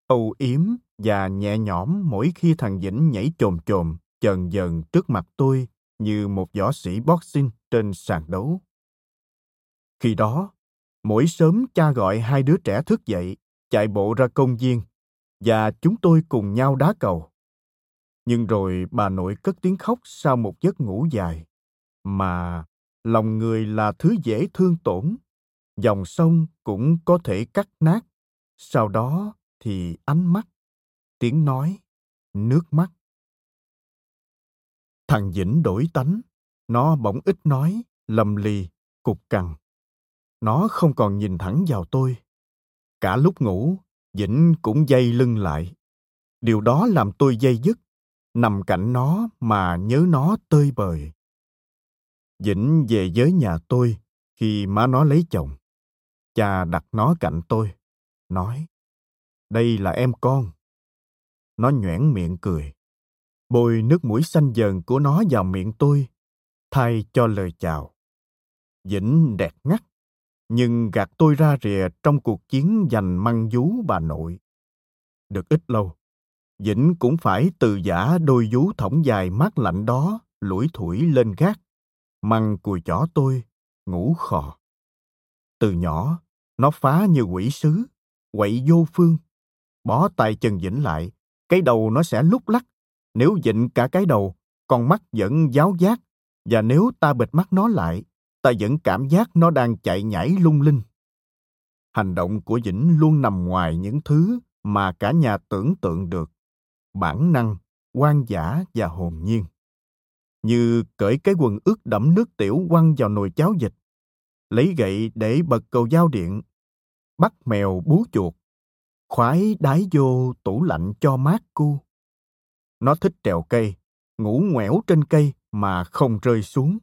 âu 0.08 0.34
yếm 0.38 0.62
và 0.98 1.28
nhẹ 1.28 1.58
nhõm 1.58 2.10
mỗi 2.10 2.32
khi 2.36 2.56
thằng 2.58 2.80
Vĩnh 2.80 3.12
nhảy 3.12 3.32
chồm 3.38 3.58
chồm, 3.66 3.98
chần 4.20 4.50
dần 4.50 4.84
trước 4.84 5.10
mặt 5.10 5.28
tôi 5.38 5.68
như 6.00 6.28
một 6.28 6.50
võ 6.54 6.72
sĩ 6.72 7.00
boxing 7.00 7.50
trên 7.72 7.94
sàn 7.94 8.24
đấu. 8.28 8.62
Khi 10.00 10.16
đó, 10.16 10.54
mỗi 11.04 11.28
sớm 11.28 11.66
cha 11.74 11.92
gọi 11.92 12.20
hai 12.20 12.44
đứa 12.44 12.58
trẻ 12.58 12.82
thức 12.82 13.06
dậy, 13.06 13.38
chạy 13.70 13.88
bộ 13.88 14.14
ra 14.14 14.28
công 14.28 14.58
viên, 14.58 14.82
và 15.40 15.72
chúng 15.72 15.98
tôi 15.98 16.24
cùng 16.30 16.54
nhau 16.54 16.76
đá 16.76 16.94
cầu. 17.00 17.32
Nhưng 18.26 18.48
rồi 18.48 18.86
bà 18.92 19.10
nội 19.10 19.36
cất 19.44 19.56
tiếng 19.62 19.78
khóc 19.78 20.00
sau 20.04 20.38
một 20.38 20.62
giấc 20.62 20.82
ngủ 20.82 21.08
dài, 21.12 21.46
mà 22.04 22.66
lòng 23.04 23.38
người 23.38 23.66
là 23.66 23.92
thứ 23.92 24.16
dễ 24.24 24.48
thương 24.54 24.78
tổn, 24.84 25.18
dòng 25.78 26.06
sông 26.06 26.48
cũng 26.64 26.98
có 27.06 27.20
thể 27.24 27.46
cắt 27.46 27.70
nát, 27.80 28.06
sau 28.58 28.88
đó 28.88 29.34
thì 29.60 29.98
ánh 30.06 30.34
mắt, 30.34 30.48
tiếng 31.20 31.46
nói, 31.46 31.80
nước 32.34 32.62
mắt. 32.72 32.92
Thằng 35.08 35.32
Vĩnh 35.32 35.64
đổi 35.64 35.88
tánh, 35.94 36.22
nó 36.68 36.96
bỗng 36.96 37.20
ít 37.26 37.38
nói, 37.44 37.84
lầm 38.08 38.36
lì, 38.36 38.68
cục 39.04 39.30
cằn. 39.30 39.56
Nó 40.42 40.68
không 40.72 40.96
còn 40.96 41.18
nhìn 41.18 41.38
thẳng 41.38 41.66
vào 41.68 41.86
tôi. 41.86 42.18
Cả 43.02 43.18
lúc 43.18 43.42
ngủ, 43.42 43.78
Vĩnh 44.14 44.54
cũng 44.62 44.90
dây 44.90 45.14
lưng 45.14 45.38
lại. 45.38 45.74
Điều 46.42 46.62
đó 46.62 46.88
làm 46.88 47.12
tôi 47.12 47.38
dây 47.38 47.58
dứt, 47.58 47.80
nằm 48.34 48.62
cạnh 48.68 48.94
nó 48.94 49.30
mà 49.40 49.76
nhớ 49.76 50.06
nó 50.08 50.38
tơi 50.50 50.72
bời. 50.76 51.12
Vĩnh 52.40 52.86
về 52.90 53.12
với 53.16 53.32
nhà 53.32 53.58
tôi 53.68 53.98
khi 54.36 54.68
má 54.68 54.88
nó 54.88 55.04
lấy 55.04 55.26
chồng. 55.30 55.50
Cha 56.38 56.66
đặt 56.66 56.86
nó 56.92 57.16
cạnh 57.20 57.42
tôi, 57.50 57.72
nói, 58.30 58.66
đây 59.50 59.78
là 59.78 59.92
em 59.92 60.14
con. 60.22 60.52
Nó 61.58 61.70
nhoẻn 61.70 62.14
miệng 62.14 62.38
cười, 62.38 62.74
bôi 63.50 63.82
nước 63.82 64.06
mũi 64.06 64.24
xanh 64.24 64.54
dần 64.54 64.84
của 64.84 65.00
nó 65.00 65.24
vào 65.30 65.44
miệng 65.44 65.74
tôi, 65.74 66.08
thay 66.72 67.06
cho 67.14 67.28
lời 67.28 67.52
chào. 67.60 67.96
Vĩnh 68.84 69.38
đẹp 69.38 69.54
ngắt 69.64 69.84
nhưng 70.50 70.92
gạt 70.92 71.10
tôi 71.18 71.36
ra 71.36 71.58
rìa 71.62 71.88
trong 72.04 72.22
cuộc 72.22 72.48
chiến 72.50 72.88
giành 72.92 73.24
măng 73.24 73.50
vú 73.50 73.82
bà 73.88 74.00
nội. 74.00 74.40
Được 75.30 75.50
ít 75.50 75.62
lâu, 75.68 75.96
Vĩnh 76.60 76.96
cũng 77.00 77.18
phải 77.18 77.52
từ 77.60 77.76
giả 77.76 78.18
đôi 78.18 78.50
vú 78.52 78.72
thõng 78.78 79.06
dài 79.06 79.30
mát 79.30 79.58
lạnh 79.58 79.86
đó 79.86 80.20
lủi 80.42 80.68
thủi 80.74 81.02
lên 81.02 81.34
gác, 81.38 81.60
măng 82.22 82.58
cùi 82.58 82.82
chỏ 82.82 83.06
tôi, 83.14 83.44
ngủ 83.86 84.14
khò. 84.14 84.58
Từ 85.60 85.72
nhỏ, 85.72 86.20
nó 86.58 86.72
phá 86.72 87.06
như 87.06 87.22
quỷ 87.22 87.50
sứ, 87.50 87.84
quậy 88.32 88.64
vô 88.68 88.86
phương. 88.94 89.18
Bó 89.84 90.10
tay 90.10 90.36
chân 90.36 90.58
Vĩnh 90.58 90.84
lại, 90.84 91.12
cái 91.50 91.62
đầu 91.62 91.90
nó 91.90 92.04
sẽ 92.04 92.24
lúc 92.24 92.50
lắc. 92.50 92.66
Nếu 93.14 93.38
dịnh 93.44 93.70
cả 93.70 93.88
cái 93.88 94.06
đầu, 94.06 94.36
con 94.68 94.90
mắt 94.90 95.04
vẫn 95.12 95.54
giáo 95.54 95.76
giác, 95.80 96.00
và 96.46 96.62
nếu 96.62 96.92
ta 97.00 97.14
bịt 97.14 97.30
mắt 97.32 97.54
nó 97.54 97.68
lại, 97.68 98.04
ta 98.42 98.52
vẫn 98.60 98.80
cảm 98.80 99.08
giác 99.08 99.36
nó 99.36 99.50
đang 99.50 99.78
chạy 99.78 100.04
nhảy 100.04 100.30
lung 100.30 100.62
linh. 100.62 100.82
Hành 101.94 102.16
động 102.16 102.42
của 102.42 102.60
Vĩnh 102.64 103.00
luôn 103.00 103.22
nằm 103.22 103.46
ngoài 103.46 103.78
những 103.78 104.02
thứ 104.06 104.40
mà 104.64 104.92
cả 104.92 105.12
nhà 105.12 105.38
tưởng 105.38 105.76
tượng 105.76 106.10
được. 106.10 106.32
Bản 106.94 107.32
năng, 107.32 107.56
quan 107.94 108.26
giả 108.28 108.64
và 108.74 108.88
hồn 108.88 109.24
nhiên. 109.24 109.46
Như 110.44 110.84
cởi 110.98 111.18
cái 111.18 111.36
quần 111.38 111.58
ướt 111.66 111.86
đẫm 111.86 112.16
nước 112.16 112.38
tiểu 112.38 112.66
quăng 112.70 112.96
vào 112.96 113.10
nồi 113.10 113.30
cháo 113.30 113.54
dịch, 113.60 113.74
lấy 114.50 114.74
gậy 114.78 115.12
để 115.16 115.42
bật 115.48 115.64
cầu 115.70 115.90
dao 115.90 116.08
điện, 116.08 116.42
bắt 117.18 117.34
mèo 117.46 117.84
bú 117.86 118.06
chuột, 118.12 118.34
khoái 119.10 119.56
đái 119.60 119.88
vô 119.92 120.34
tủ 120.44 120.64
lạnh 120.64 120.94
cho 121.00 121.18
mát 121.18 121.44
cu. 121.54 121.78
Nó 122.80 122.96
thích 122.96 123.14
trèo 123.24 123.46
cây, 123.50 123.76
ngủ 124.18 124.42
ngoẻo 124.52 124.82
trên 124.88 125.04
cây 125.04 125.34
mà 125.52 125.84
không 125.84 126.20
rơi 126.22 126.44
xuống. 126.44 126.78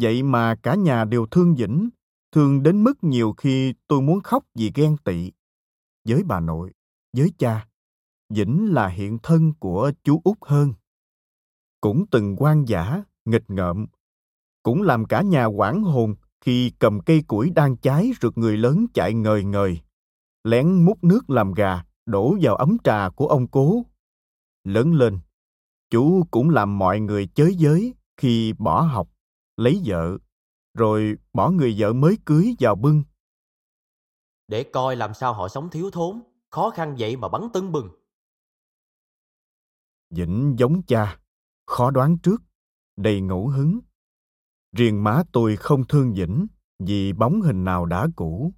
Vậy 0.00 0.22
mà 0.22 0.54
cả 0.62 0.74
nhà 0.74 1.04
đều 1.04 1.26
thương 1.26 1.54
Vĩnh, 1.54 1.88
thương 2.32 2.62
đến 2.62 2.84
mức 2.84 3.04
nhiều 3.04 3.34
khi 3.36 3.74
tôi 3.86 4.02
muốn 4.02 4.20
khóc 4.20 4.44
vì 4.54 4.72
ghen 4.74 4.96
tị. 5.04 5.32
Với 6.08 6.22
bà 6.22 6.40
nội, 6.40 6.72
với 7.16 7.32
cha, 7.38 7.68
Vĩnh 8.28 8.74
là 8.74 8.88
hiện 8.88 9.18
thân 9.22 9.52
của 9.60 9.92
chú 10.04 10.20
út 10.24 10.38
hơn. 10.40 10.74
Cũng 11.80 12.04
từng 12.10 12.36
quan 12.38 12.64
giả, 12.68 13.04
nghịch 13.24 13.50
ngợm, 13.50 13.86
cũng 14.62 14.82
làm 14.82 15.04
cả 15.04 15.22
nhà 15.22 15.44
quảng 15.44 15.82
hồn 15.82 16.14
khi 16.44 16.72
cầm 16.78 17.00
cây 17.00 17.22
củi 17.26 17.50
đang 17.50 17.76
cháy 17.76 18.10
rượt 18.20 18.38
người 18.38 18.56
lớn 18.56 18.86
chạy 18.94 19.14
ngời 19.14 19.44
ngời, 19.44 19.80
lén 20.44 20.84
múc 20.84 21.04
nước 21.04 21.30
làm 21.30 21.52
gà 21.52 21.84
đổ 22.06 22.36
vào 22.40 22.56
ấm 22.56 22.76
trà 22.84 23.08
của 23.08 23.26
ông 23.26 23.46
cố. 23.48 23.86
Lớn 24.64 24.92
lên, 24.92 25.18
chú 25.90 26.24
cũng 26.30 26.50
làm 26.50 26.78
mọi 26.78 27.00
người 27.00 27.28
chới 27.34 27.54
giới 27.54 27.94
khi 28.16 28.52
bỏ 28.58 28.80
học 28.80 29.08
lấy 29.56 29.82
vợ, 29.84 30.18
rồi 30.74 31.14
bỏ 31.32 31.50
người 31.50 31.74
vợ 31.78 31.92
mới 31.92 32.18
cưới 32.24 32.54
vào 32.58 32.74
bưng. 32.74 33.02
Để 34.48 34.64
coi 34.64 34.96
làm 34.96 35.14
sao 35.14 35.34
họ 35.34 35.48
sống 35.48 35.70
thiếu 35.70 35.90
thốn, 35.90 36.22
khó 36.50 36.70
khăn 36.70 36.96
vậy 36.98 37.16
mà 37.16 37.28
bắn 37.28 37.42
tưng 37.52 37.72
bừng. 37.72 37.88
Vĩnh 40.10 40.54
giống 40.58 40.82
cha, 40.82 41.18
khó 41.66 41.90
đoán 41.90 42.18
trước, 42.18 42.42
đầy 42.96 43.20
ngẫu 43.20 43.48
hứng. 43.48 43.80
Riêng 44.76 45.04
má 45.04 45.22
tôi 45.32 45.56
không 45.56 45.84
thương 45.84 46.12
Vĩnh 46.12 46.46
vì 46.78 47.12
bóng 47.12 47.40
hình 47.40 47.64
nào 47.64 47.86
đã 47.86 48.06
cũ, 48.16 48.52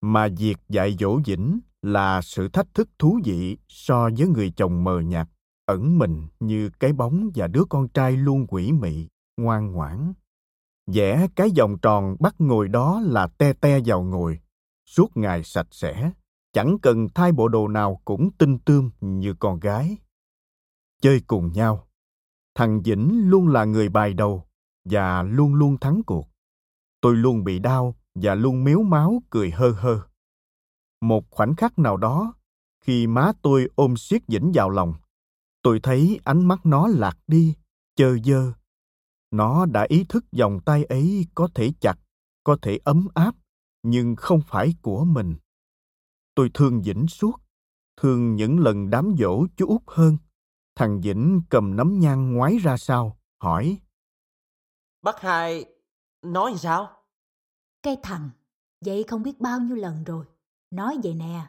mà 0.00 0.28
việc 0.38 0.56
dạy 0.68 0.96
dỗ 1.00 1.20
Vĩnh 1.26 1.60
là 1.82 2.22
sự 2.22 2.48
thách 2.48 2.74
thức 2.74 2.88
thú 2.98 3.20
vị 3.24 3.58
so 3.68 4.08
với 4.18 4.28
người 4.28 4.52
chồng 4.56 4.84
mờ 4.84 5.00
nhạt, 5.00 5.28
ẩn 5.66 5.98
mình 5.98 6.26
như 6.40 6.70
cái 6.80 6.92
bóng 6.92 7.30
và 7.34 7.46
đứa 7.46 7.64
con 7.68 7.88
trai 7.88 8.16
luôn 8.16 8.46
quỷ 8.46 8.72
mị, 8.72 9.08
ngoan 9.36 9.72
ngoãn. 9.72 10.12
Vẽ 10.86 11.26
cái 11.34 11.48
vòng 11.58 11.78
tròn 11.82 12.16
bắt 12.20 12.34
ngồi 12.38 12.68
đó 12.68 13.00
là 13.04 13.26
te 13.26 13.52
te 13.52 13.80
vào 13.84 14.02
ngồi 14.02 14.40
suốt 14.86 15.16
ngày 15.16 15.44
sạch 15.44 15.68
sẽ 15.70 16.12
chẳng 16.52 16.78
cần 16.82 17.08
thay 17.14 17.32
bộ 17.32 17.48
đồ 17.48 17.68
nào 17.68 18.00
cũng 18.04 18.30
tinh 18.38 18.58
tươm 18.58 18.90
như 19.00 19.34
con 19.38 19.60
gái. 19.60 19.96
Chơi 21.02 21.20
cùng 21.26 21.52
nhau. 21.52 21.88
Thằng 22.54 22.82
Vĩnh 22.82 23.30
luôn 23.30 23.48
là 23.48 23.64
người 23.64 23.88
bài 23.88 24.14
đầu 24.14 24.44
và 24.84 25.22
luôn 25.22 25.54
luôn 25.54 25.78
thắng 25.78 26.02
cuộc. 26.06 26.28
Tôi 27.00 27.16
luôn 27.16 27.44
bị 27.44 27.58
đau 27.58 27.96
và 28.14 28.34
luôn 28.34 28.64
miếu 28.64 28.82
máu 28.82 29.22
cười 29.30 29.50
hơ 29.50 29.70
hơ. 29.70 30.00
Một 31.00 31.30
khoảnh 31.30 31.54
khắc 31.56 31.78
nào 31.78 31.96
đó, 31.96 32.34
khi 32.80 33.06
má 33.06 33.32
tôi 33.42 33.68
ôm 33.74 33.96
siết 33.96 34.22
dĩnh 34.28 34.52
vào 34.54 34.70
lòng, 34.70 34.94
tôi 35.62 35.80
thấy 35.82 36.20
ánh 36.24 36.44
mắt 36.48 36.66
nó 36.66 36.88
lạc 36.88 37.18
đi, 37.26 37.54
chơ 37.96 38.18
dơ. 38.24 38.52
Nó 39.30 39.66
đã 39.66 39.86
ý 39.88 40.04
thức 40.08 40.24
vòng 40.38 40.60
tay 40.64 40.84
ấy 40.84 41.26
có 41.34 41.48
thể 41.54 41.72
chặt, 41.80 41.98
có 42.44 42.56
thể 42.62 42.78
ấm 42.84 43.08
áp, 43.14 43.34
nhưng 43.82 44.16
không 44.16 44.40
phải 44.48 44.74
của 44.82 45.04
mình. 45.04 45.34
Tôi 46.34 46.50
thương 46.54 46.82
dĩnh 46.82 47.06
suốt, 47.06 47.40
thương 47.96 48.34
những 48.34 48.58
lần 48.58 48.90
đám 48.90 49.14
dỗ 49.18 49.46
chú 49.56 49.66
út 49.66 49.82
hơn. 49.86 50.16
Thằng 50.76 51.02
dĩnh 51.02 51.40
cầm 51.50 51.76
nắm 51.76 52.00
nhang 52.00 52.32
ngoái 52.32 52.58
ra 52.58 52.76
sau, 52.76 53.18
hỏi. 53.42 53.78
Bác 55.02 55.20
hai 55.20 55.64
nói 56.22 56.54
sao? 56.56 56.90
Cái 57.82 57.96
thằng, 58.02 58.30
vậy 58.84 59.04
không 59.08 59.22
biết 59.22 59.40
bao 59.40 59.60
nhiêu 59.60 59.76
lần 59.76 60.04
rồi. 60.04 60.24
Nói 60.70 60.98
vậy 61.02 61.14
nè, 61.14 61.46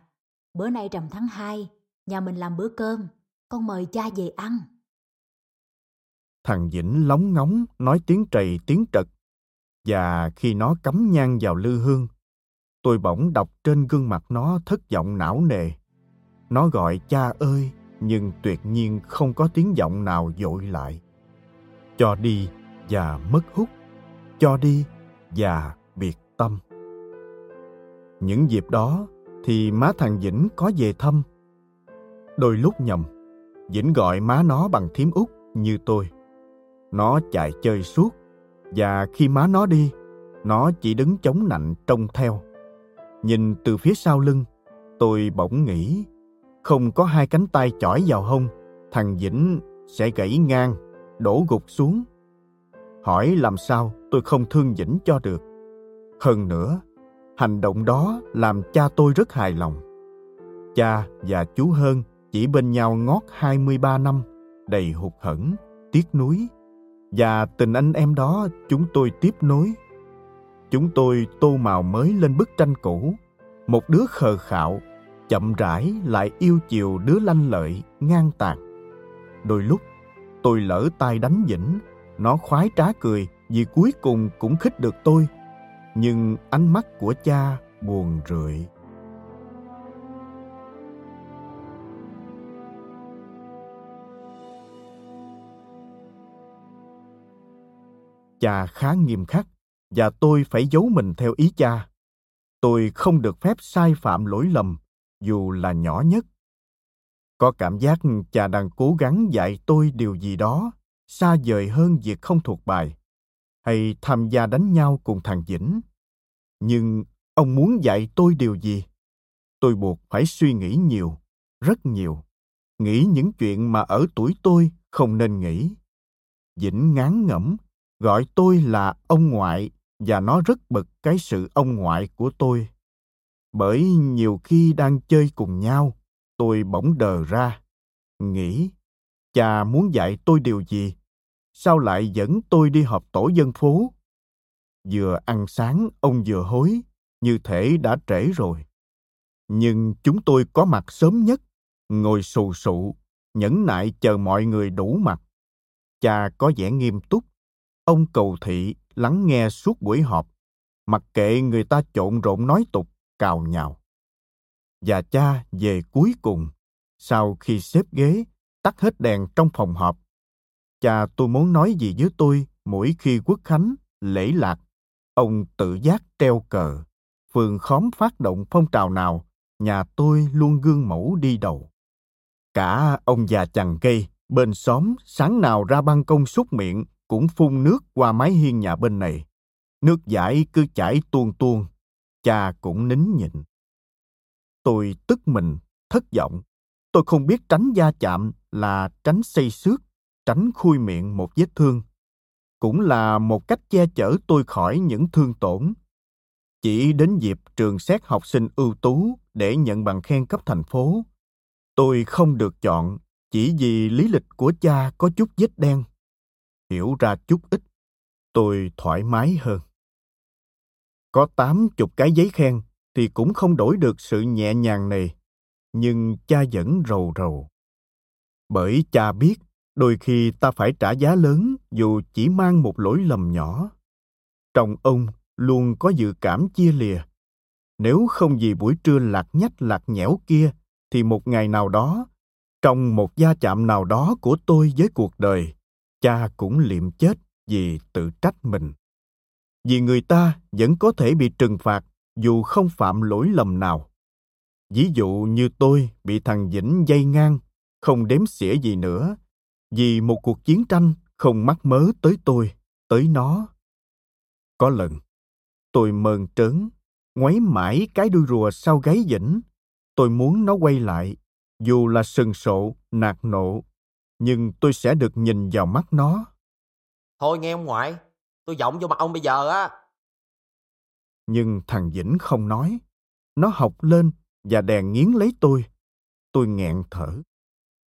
bữa 0.53 0.69
nay 0.69 0.89
rằm 0.91 1.07
tháng 1.11 1.27
2, 1.27 1.69
nhà 2.05 2.19
mình 2.19 2.35
làm 2.35 2.57
bữa 2.57 2.69
cơm, 2.69 3.07
con 3.49 3.65
mời 3.65 3.85
cha 3.85 4.03
về 4.15 4.29
ăn. 4.29 4.59
Thằng 6.43 6.69
Vĩnh 6.69 7.07
lóng 7.07 7.33
ngóng 7.33 7.65
nói 7.79 8.01
tiếng 8.07 8.25
trầy 8.31 8.59
tiếng 8.65 8.85
trật. 8.91 9.07
Và 9.87 10.29
khi 10.35 10.53
nó 10.53 10.75
cắm 10.83 11.11
nhang 11.11 11.37
vào 11.41 11.55
lư 11.55 11.79
hương, 11.79 12.07
tôi 12.81 12.97
bỗng 12.97 13.33
đọc 13.33 13.49
trên 13.63 13.87
gương 13.87 14.09
mặt 14.09 14.23
nó 14.29 14.59
thất 14.65 14.79
vọng 14.89 15.17
não 15.17 15.41
nề. 15.41 15.71
Nó 16.49 16.67
gọi 16.67 16.99
cha 17.09 17.33
ơi, 17.39 17.71
nhưng 17.99 18.31
tuyệt 18.43 18.59
nhiên 18.65 18.99
không 19.07 19.33
có 19.33 19.47
tiếng 19.53 19.77
giọng 19.77 20.05
nào 20.05 20.31
dội 20.37 20.65
lại. 20.65 21.01
Cho 21.97 22.15
đi 22.15 22.49
và 22.89 23.19
mất 23.31 23.41
hút, 23.53 23.69
cho 24.39 24.57
đi 24.57 24.85
và 25.35 25.75
biệt 25.95 26.17
tâm. 26.37 26.59
Những 28.19 28.49
dịp 28.49 28.69
đó 28.69 29.07
thì 29.43 29.71
má 29.71 29.91
thằng 29.97 30.19
Vĩnh 30.19 30.47
có 30.55 30.71
về 30.77 30.93
thăm. 30.93 31.23
Đôi 32.37 32.57
lúc 32.57 32.81
nhầm, 32.81 33.03
Vĩnh 33.69 33.93
gọi 33.93 34.19
má 34.19 34.43
nó 34.43 34.67
bằng 34.67 34.89
thím 34.93 35.11
út 35.11 35.27
như 35.53 35.77
tôi. 35.85 36.09
Nó 36.91 37.19
chạy 37.31 37.51
chơi 37.61 37.83
suốt 37.83 38.09
và 38.75 39.07
khi 39.13 39.27
má 39.27 39.47
nó 39.47 39.65
đi, 39.65 39.91
nó 40.43 40.71
chỉ 40.81 40.93
đứng 40.93 41.17
chống 41.17 41.47
nạnh 41.49 41.73
trông 41.87 42.07
theo. 42.13 42.41
Nhìn 43.23 43.55
từ 43.63 43.77
phía 43.77 43.93
sau 43.93 44.19
lưng, 44.19 44.43
tôi 44.99 45.31
bỗng 45.35 45.65
nghĩ 45.65 46.05
không 46.63 46.91
có 46.91 47.03
hai 47.03 47.27
cánh 47.27 47.47
tay 47.47 47.71
chỏi 47.79 48.03
vào 48.07 48.21
hông, 48.21 48.47
thằng 48.91 49.17
Vĩnh 49.17 49.59
sẽ 49.87 50.09
gãy 50.15 50.37
ngang, 50.37 50.75
đổ 51.19 51.45
gục 51.49 51.63
xuống. 51.67 52.03
Hỏi 53.03 53.35
làm 53.35 53.57
sao 53.57 53.93
tôi 54.11 54.21
không 54.21 54.45
thương 54.49 54.75
dĩnh 54.75 54.97
cho 55.05 55.19
được. 55.19 55.41
Hơn 56.21 56.47
nữa, 56.47 56.81
hành 57.37 57.61
động 57.61 57.85
đó 57.85 58.21
làm 58.33 58.61
cha 58.73 58.89
tôi 58.95 59.13
rất 59.15 59.33
hài 59.33 59.51
lòng. 59.51 59.75
Cha 60.75 61.07
và 61.21 61.45
chú 61.55 61.71
Hơn 61.71 62.03
chỉ 62.31 62.47
bên 62.47 62.71
nhau 62.71 62.95
ngót 62.95 63.21
23 63.31 63.97
năm, 63.97 64.21
đầy 64.67 64.91
hụt 64.91 65.11
hẫng, 65.21 65.55
tiếc 65.91 66.03
nuối. 66.13 66.47
Và 67.11 67.45
tình 67.45 67.73
anh 67.73 67.93
em 67.93 68.15
đó 68.15 68.47
chúng 68.69 68.85
tôi 68.93 69.11
tiếp 69.21 69.31
nối. 69.41 69.73
Chúng 70.71 70.89
tôi 70.95 71.27
tô 71.39 71.57
màu 71.57 71.81
mới 71.81 72.13
lên 72.13 72.37
bức 72.37 72.49
tranh 72.57 72.75
cũ. 72.81 73.13
Một 73.67 73.89
đứa 73.89 74.05
khờ 74.09 74.37
khạo, 74.37 74.81
chậm 75.29 75.53
rãi 75.53 75.93
lại 76.05 76.31
yêu 76.39 76.59
chiều 76.67 76.97
đứa 76.97 77.19
lanh 77.19 77.49
lợi, 77.49 77.83
ngang 77.99 78.31
tàn. 78.37 78.57
Đôi 79.43 79.63
lúc, 79.63 79.81
tôi 80.43 80.61
lỡ 80.61 80.89
tay 80.97 81.19
đánh 81.19 81.45
Vĩnh, 81.47 81.79
nó 82.17 82.37
khoái 82.37 82.69
trá 82.75 82.91
cười 82.99 83.27
vì 83.49 83.65
cuối 83.73 83.93
cùng 84.01 84.29
cũng 84.39 84.55
khích 84.57 84.79
được 84.79 84.95
tôi. 85.03 85.27
Nhưng 85.95 86.37
ánh 86.49 86.73
mắt 86.73 86.85
của 86.99 87.13
cha 87.23 87.57
buồn 87.81 88.21
rười. 88.27 88.67
Cha 98.39 98.65
khá 98.65 98.93
nghiêm 98.93 99.25
khắc 99.25 99.47
và 99.95 100.09
tôi 100.09 100.43
phải 100.49 100.67
giấu 100.67 100.89
mình 100.91 101.13
theo 101.15 101.33
ý 101.37 101.53
cha. 101.57 101.87
Tôi 102.61 102.91
không 102.95 103.21
được 103.21 103.41
phép 103.41 103.57
sai 103.59 103.93
phạm 104.01 104.25
lỗi 104.25 104.45
lầm, 104.45 104.77
dù 105.21 105.51
là 105.51 105.71
nhỏ 105.71 106.01
nhất. 106.05 106.25
Có 107.37 107.51
cảm 107.51 107.77
giác 107.77 107.99
cha 108.31 108.47
đang 108.47 108.69
cố 108.69 108.95
gắng 108.99 109.27
dạy 109.31 109.59
tôi 109.65 109.91
điều 109.95 110.15
gì 110.15 110.35
đó 110.35 110.71
xa 111.13 111.37
vời 111.45 111.69
hơn 111.69 111.97
việc 112.03 112.21
không 112.21 112.39
thuộc 112.39 112.65
bài 112.65 112.95
hay 113.65 113.95
tham 114.01 114.29
gia 114.29 114.47
đánh 114.47 114.73
nhau 114.73 114.99
cùng 115.03 115.21
thằng 115.23 115.43
Vĩnh. 115.47 115.81
Nhưng 116.59 117.03
ông 117.33 117.55
muốn 117.55 117.83
dạy 117.83 118.09
tôi 118.15 118.35
điều 118.35 118.55
gì? 118.55 118.83
Tôi 119.59 119.75
buộc 119.75 119.99
phải 120.09 120.25
suy 120.25 120.53
nghĩ 120.53 120.75
nhiều, 120.75 121.17
rất 121.61 121.85
nhiều. 121.85 122.23
Nghĩ 122.79 123.05
những 123.09 123.33
chuyện 123.33 123.71
mà 123.71 123.81
ở 123.81 124.05
tuổi 124.15 124.35
tôi 124.43 124.71
không 124.91 125.17
nên 125.17 125.39
nghĩ. 125.39 125.69
Vĩnh 126.55 126.93
ngán 126.93 127.27
ngẩm, 127.27 127.57
gọi 127.99 128.25
tôi 128.35 128.61
là 128.61 128.93
ông 129.07 129.29
ngoại 129.29 129.71
và 129.99 130.19
nó 130.19 130.41
rất 130.45 130.71
bực 130.71 130.87
cái 131.03 131.17
sự 131.17 131.49
ông 131.53 131.75
ngoại 131.75 132.09
của 132.15 132.31
tôi. 132.37 132.67
Bởi 133.51 133.83
nhiều 133.83 134.41
khi 134.43 134.73
đang 134.73 134.99
chơi 135.01 135.31
cùng 135.35 135.59
nhau, 135.59 135.97
tôi 136.37 136.63
bỗng 136.63 136.97
đờ 136.97 137.23
ra, 137.23 137.61
nghĩ, 138.19 138.69
cha 139.33 139.63
muốn 139.63 139.93
dạy 139.93 140.17
tôi 140.25 140.39
điều 140.39 140.61
gì 140.61 140.95
sao 141.53 141.79
lại 141.79 142.09
dẫn 142.09 142.41
tôi 142.49 142.69
đi 142.69 142.83
họp 142.83 143.11
tổ 143.11 143.27
dân 143.27 143.51
phố? 143.53 143.93
Vừa 144.91 145.19
ăn 145.25 145.45
sáng, 145.47 145.89
ông 145.99 146.23
vừa 146.27 146.43
hối, 146.43 146.81
như 147.21 147.37
thể 147.43 147.77
đã 147.77 147.97
trễ 148.07 148.31
rồi. 148.35 148.65
Nhưng 149.47 149.93
chúng 150.03 150.21
tôi 150.21 150.45
có 150.53 150.65
mặt 150.65 150.91
sớm 150.91 151.25
nhất, 151.25 151.41
ngồi 151.89 152.23
sù 152.23 152.53
sụ 152.53 152.95
nhẫn 153.33 153.65
nại 153.65 153.93
chờ 154.01 154.17
mọi 154.17 154.45
người 154.45 154.69
đủ 154.69 154.97
mặt. 155.01 155.21
Cha 156.01 156.29
có 156.37 156.51
vẻ 156.57 156.71
nghiêm 156.71 157.01
túc, 157.01 157.23
ông 157.85 158.05
cầu 158.13 158.37
thị 158.41 158.75
lắng 158.95 159.27
nghe 159.27 159.49
suốt 159.49 159.81
buổi 159.81 160.01
họp, 160.01 160.27
mặc 160.85 161.03
kệ 161.13 161.41
người 161.41 161.63
ta 161.63 161.81
trộn 161.93 162.21
rộn 162.21 162.47
nói 162.47 162.65
tục, 162.71 162.89
cào 163.19 163.39
nhào. 163.39 163.79
Và 164.81 165.01
cha 165.01 165.45
về 165.51 165.81
cuối 165.91 166.15
cùng, 166.21 166.47
sau 166.97 167.37
khi 167.39 167.59
xếp 167.59 167.85
ghế, 167.91 168.23
tắt 168.61 168.81
hết 168.81 168.99
đèn 168.99 169.27
trong 169.35 169.49
phòng 169.53 169.73
họp 169.73 170.02
cha 170.83 171.05
tôi 171.15 171.27
muốn 171.27 171.53
nói 171.53 171.73
gì 171.79 171.95
với 171.97 172.09
tôi 172.17 172.47
mỗi 172.65 172.95
khi 172.99 173.19
quốc 173.25 173.39
khánh 173.43 173.75
lễ 174.01 174.31
lạc? 174.31 174.59
Ông 175.13 175.45
tự 175.57 175.73
giác 175.73 176.03
treo 176.19 176.45
cờ. 176.49 176.83
Phường 177.33 177.59
khóm 177.59 177.89
phát 177.97 178.19
động 178.19 178.45
phong 178.51 178.65
trào 178.71 178.89
nào, 178.89 179.25
nhà 179.59 179.83
tôi 179.95 180.27
luôn 180.33 180.61
gương 180.61 180.87
mẫu 180.89 181.15
đi 181.15 181.37
đầu. 181.37 181.69
Cả 182.53 182.99
ông 183.05 183.29
già 183.29 183.45
chằng 183.45 183.77
cây 183.81 184.07
bên 184.29 184.53
xóm 184.53 184.95
sáng 185.05 185.41
nào 185.41 185.63
ra 185.63 185.81
ban 185.81 186.03
công 186.03 186.25
xúc 186.25 186.53
miệng 186.53 186.85
cũng 187.07 187.27
phun 187.27 187.63
nước 187.63 187.79
qua 187.93 188.11
mái 188.11 188.31
hiên 188.31 188.59
nhà 188.59 188.75
bên 188.75 188.99
này. 188.99 189.25
Nước 189.81 190.05
giải 190.05 190.45
cứ 190.53 190.65
chảy 190.75 191.01
tuôn 191.11 191.33
tuôn, 191.33 191.65
cha 192.23 192.53
cũng 192.61 192.87
nín 192.87 193.17
nhịn. 193.17 193.43
Tôi 194.63 194.95
tức 195.07 195.27
mình, 195.27 195.57
thất 195.89 196.03
vọng. 196.17 196.41
Tôi 196.91 197.03
không 197.05 197.25
biết 197.25 197.41
tránh 197.49 197.71
gia 197.75 197.91
chạm 197.99 198.31
là 198.51 198.89
tránh 199.03 199.23
xây 199.23 199.49
xước 199.49 199.81
tránh 200.25 200.51
khui 200.55 200.79
miệng 200.79 201.17
một 201.17 201.31
vết 201.35 201.55
thương. 201.55 201.81
Cũng 202.59 202.79
là 202.79 203.19
một 203.19 203.47
cách 203.47 203.59
che 203.69 203.85
chở 203.95 204.17
tôi 204.27 204.43
khỏi 204.47 204.79
những 204.79 205.11
thương 205.11 205.33
tổn. 205.33 205.73
Chỉ 206.61 206.93
đến 206.93 207.17
dịp 207.17 207.39
trường 207.55 207.79
xét 207.79 208.03
học 208.03 208.27
sinh 208.27 208.47
ưu 208.55 208.75
tú 208.81 209.19
để 209.33 209.55
nhận 209.55 209.83
bằng 209.83 210.01
khen 210.01 210.25
cấp 210.25 210.41
thành 210.45 210.63
phố, 210.63 211.05
tôi 211.75 212.03
không 212.05 212.37
được 212.37 212.61
chọn 212.61 212.97
chỉ 213.31 213.55
vì 213.59 213.89
lý 213.89 214.07
lịch 214.07 214.25
của 214.37 214.53
cha 214.61 214.91
có 214.97 215.09
chút 215.15 215.29
vết 215.37 215.57
đen. 215.57 215.83
Hiểu 216.69 216.95
ra 216.99 217.15
chút 217.27 217.41
ít, 217.49 217.61
tôi 218.33 218.71
thoải 218.77 219.03
mái 219.03 219.37
hơn. 219.41 219.59
Có 221.11 221.27
tám 221.35 221.67
chục 221.77 221.91
cái 221.97 222.11
giấy 222.11 222.29
khen 222.33 222.61
thì 222.95 223.07
cũng 223.07 223.33
không 223.33 223.57
đổi 223.57 223.77
được 223.77 224.01
sự 224.01 224.21
nhẹ 224.21 224.53
nhàng 224.53 224.89
này, 224.89 225.15
nhưng 225.73 226.17
cha 226.27 226.43
vẫn 226.51 226.83
rầu 226.87 227.13
rầu. 227.15 227.47
Bởi 228.49 228.85
cha 228.91 229.11
biết 229.11 229.39
đôi 229.75 229.97
khi 229.99 230.31
ta 230.39 230.51
phải 230.51 230.73
trả 230.79 230.91
giá 230.91 231.15
lớn 231.15 231.55
dù 231.71 232.01
chỉ 232.13 232.29
mang 232.29 232.61
một 232.61 232.79
lỗi 232.79 232.99
lầm 233.01 233.31
nhỏ. 233.31 233.69
Trong 234.53 234.75
ông 234.83 235.07
luôn 235.37 235.75
có 235.79 235.89
dự 235.89 236.13
cảm 236.21 236.49
chia 236.49 236.71
lìa. 236.71 237.01
Nếu 237.77 238.07
không 238.09 238.37
vì 238.37 238.53
buổi 238.53 238.75
trưa 238.83 238.99
lạc 238.99 239.27
nhách 239.33 239.61
lạc 239.61 239.83
nhẽo 239.87 240.19
kia, 240.27 240.51
thì 240.91 241.03
một 241.03 241.27
ngày 241.27 241.47
nào 241.47 241.69
đó, 241.69 242.07
trong 242.61 242.95
một 242.95 243.15
gia 243.15 243.33
chạm 243.33 243.67
nào 243.67 243.85
đó 243.85 244.15
của 244.21 244.37
tôi 244.45 244.73
với 244.77 244.89
cuộc 244.93 245.13
đời, 245.17 245.53
cha 246.01 246.29
cũng 246.37 246.59
liệm 246.59 246.91
chết 246.91 247.17
vì 247.47 247.79
tự 247.93 248.09
trách 248.21 248.35
mình. 248.45 248.73
Vì 249.67 249.81
người 249.81 250.01
ta 250.01 250.39
vẫn 250.51 250.77
có 250.77 250.91
thể 250.91 251.15
bị 251.15 251.29
trừng 251.29 251.57
phạt 251.57 251.85
dù 252.15 252.43
không 252.43 252.69
phạm 252.69 253.01
lỗi 253.01 253.29
lầm 253.29 253.59
nào. 253.59 253.89
Ví 254.69 254.91
dụ 254.93 255.09
như 255.29 255.49
tôi 255.59 255.89
bị 256.03 256.19
thằng 256.19 256.49
vĩnh 256.49 256.83
dây 256.87 257.05
ngang, 257.05 257.39
không 257.81 258.07
đếm 258.07 258.25
xỉa 258.25 258.53
gì 258.53 258.75
nữa 258.75 259.15
vì 259.75 260.01
một 260.01 260.19
cuộc 260.23 260.45
chiến 260.45 260.65
tranh 260.69 260.93
không 261.17 261.45
mắc 261.45 261.57
mớ 261.63 261.81
tới 262.01 262.17
tôi 262.25 262.53
tới 262.87 263.07
nó 263.07 263.47
có 264.57 264.69
lần 264.69 264.91
tôi 265.71 265.91
mờn 265.91 266.27
trớn 266.35 266.69
ngoáy 267.15 267.39
mãi 267.39 267.87
cái 267.93 268.09
đuôi 268.09 268.25
rùa 268.27 268.51
sau 268.51 268.79
gáy 268.79 269.03
dĩnh 269.09 269.41
tôi 269.95 270.09
muốn 270.09 270.45
nó 270.45 270.53
quay 270.53 270.79
lại 270.79 271.17
dù 271.59 271.87
là 271.87 272.03
sừng 272.03 272.33
sộ 272.33 272.75
nạt 272.91 273.17
nộ 273.23 273.63
nhưng 274.19 274.53
tôi 274.59 274.73
sẽ 274.73 274.95
được 274.95 275.17
nhìn 275.17 275.49
vào 275.49 275.65
mắt 275.65 275.93
nó 275.93 276.25
Thôi 277.19 277.39
nghe 277.39 277.51
ông 277.51 277.65
ngoại, 277.65 277.95
tôi 278.45 278.55
giọng 278.55 278.79
vô 278.79 278.87
mặt 278.87 278.99
ông 278.99 279.13
bây 279.13 279.21
giờ 279.21 279.49
á. 279.49 279.69
nhưng 281.27 281.61
thằng 281.67 281.91
Vĩnh 281.91 282.17
không 282.19 282.47
nói. 282.47 282.79
Nó 283.35 283.47
học 283.47 283.83
lên 283.83 284.11
và 284.43 284.61
đèn 284.61 284.91
nghiến 284.91 285.11
lấy 285.11 285.33
tôi. 285.39 285.65
Tôi 286.31 286.47
nghẹn 286.47 286.83
thở. 286.91 287.21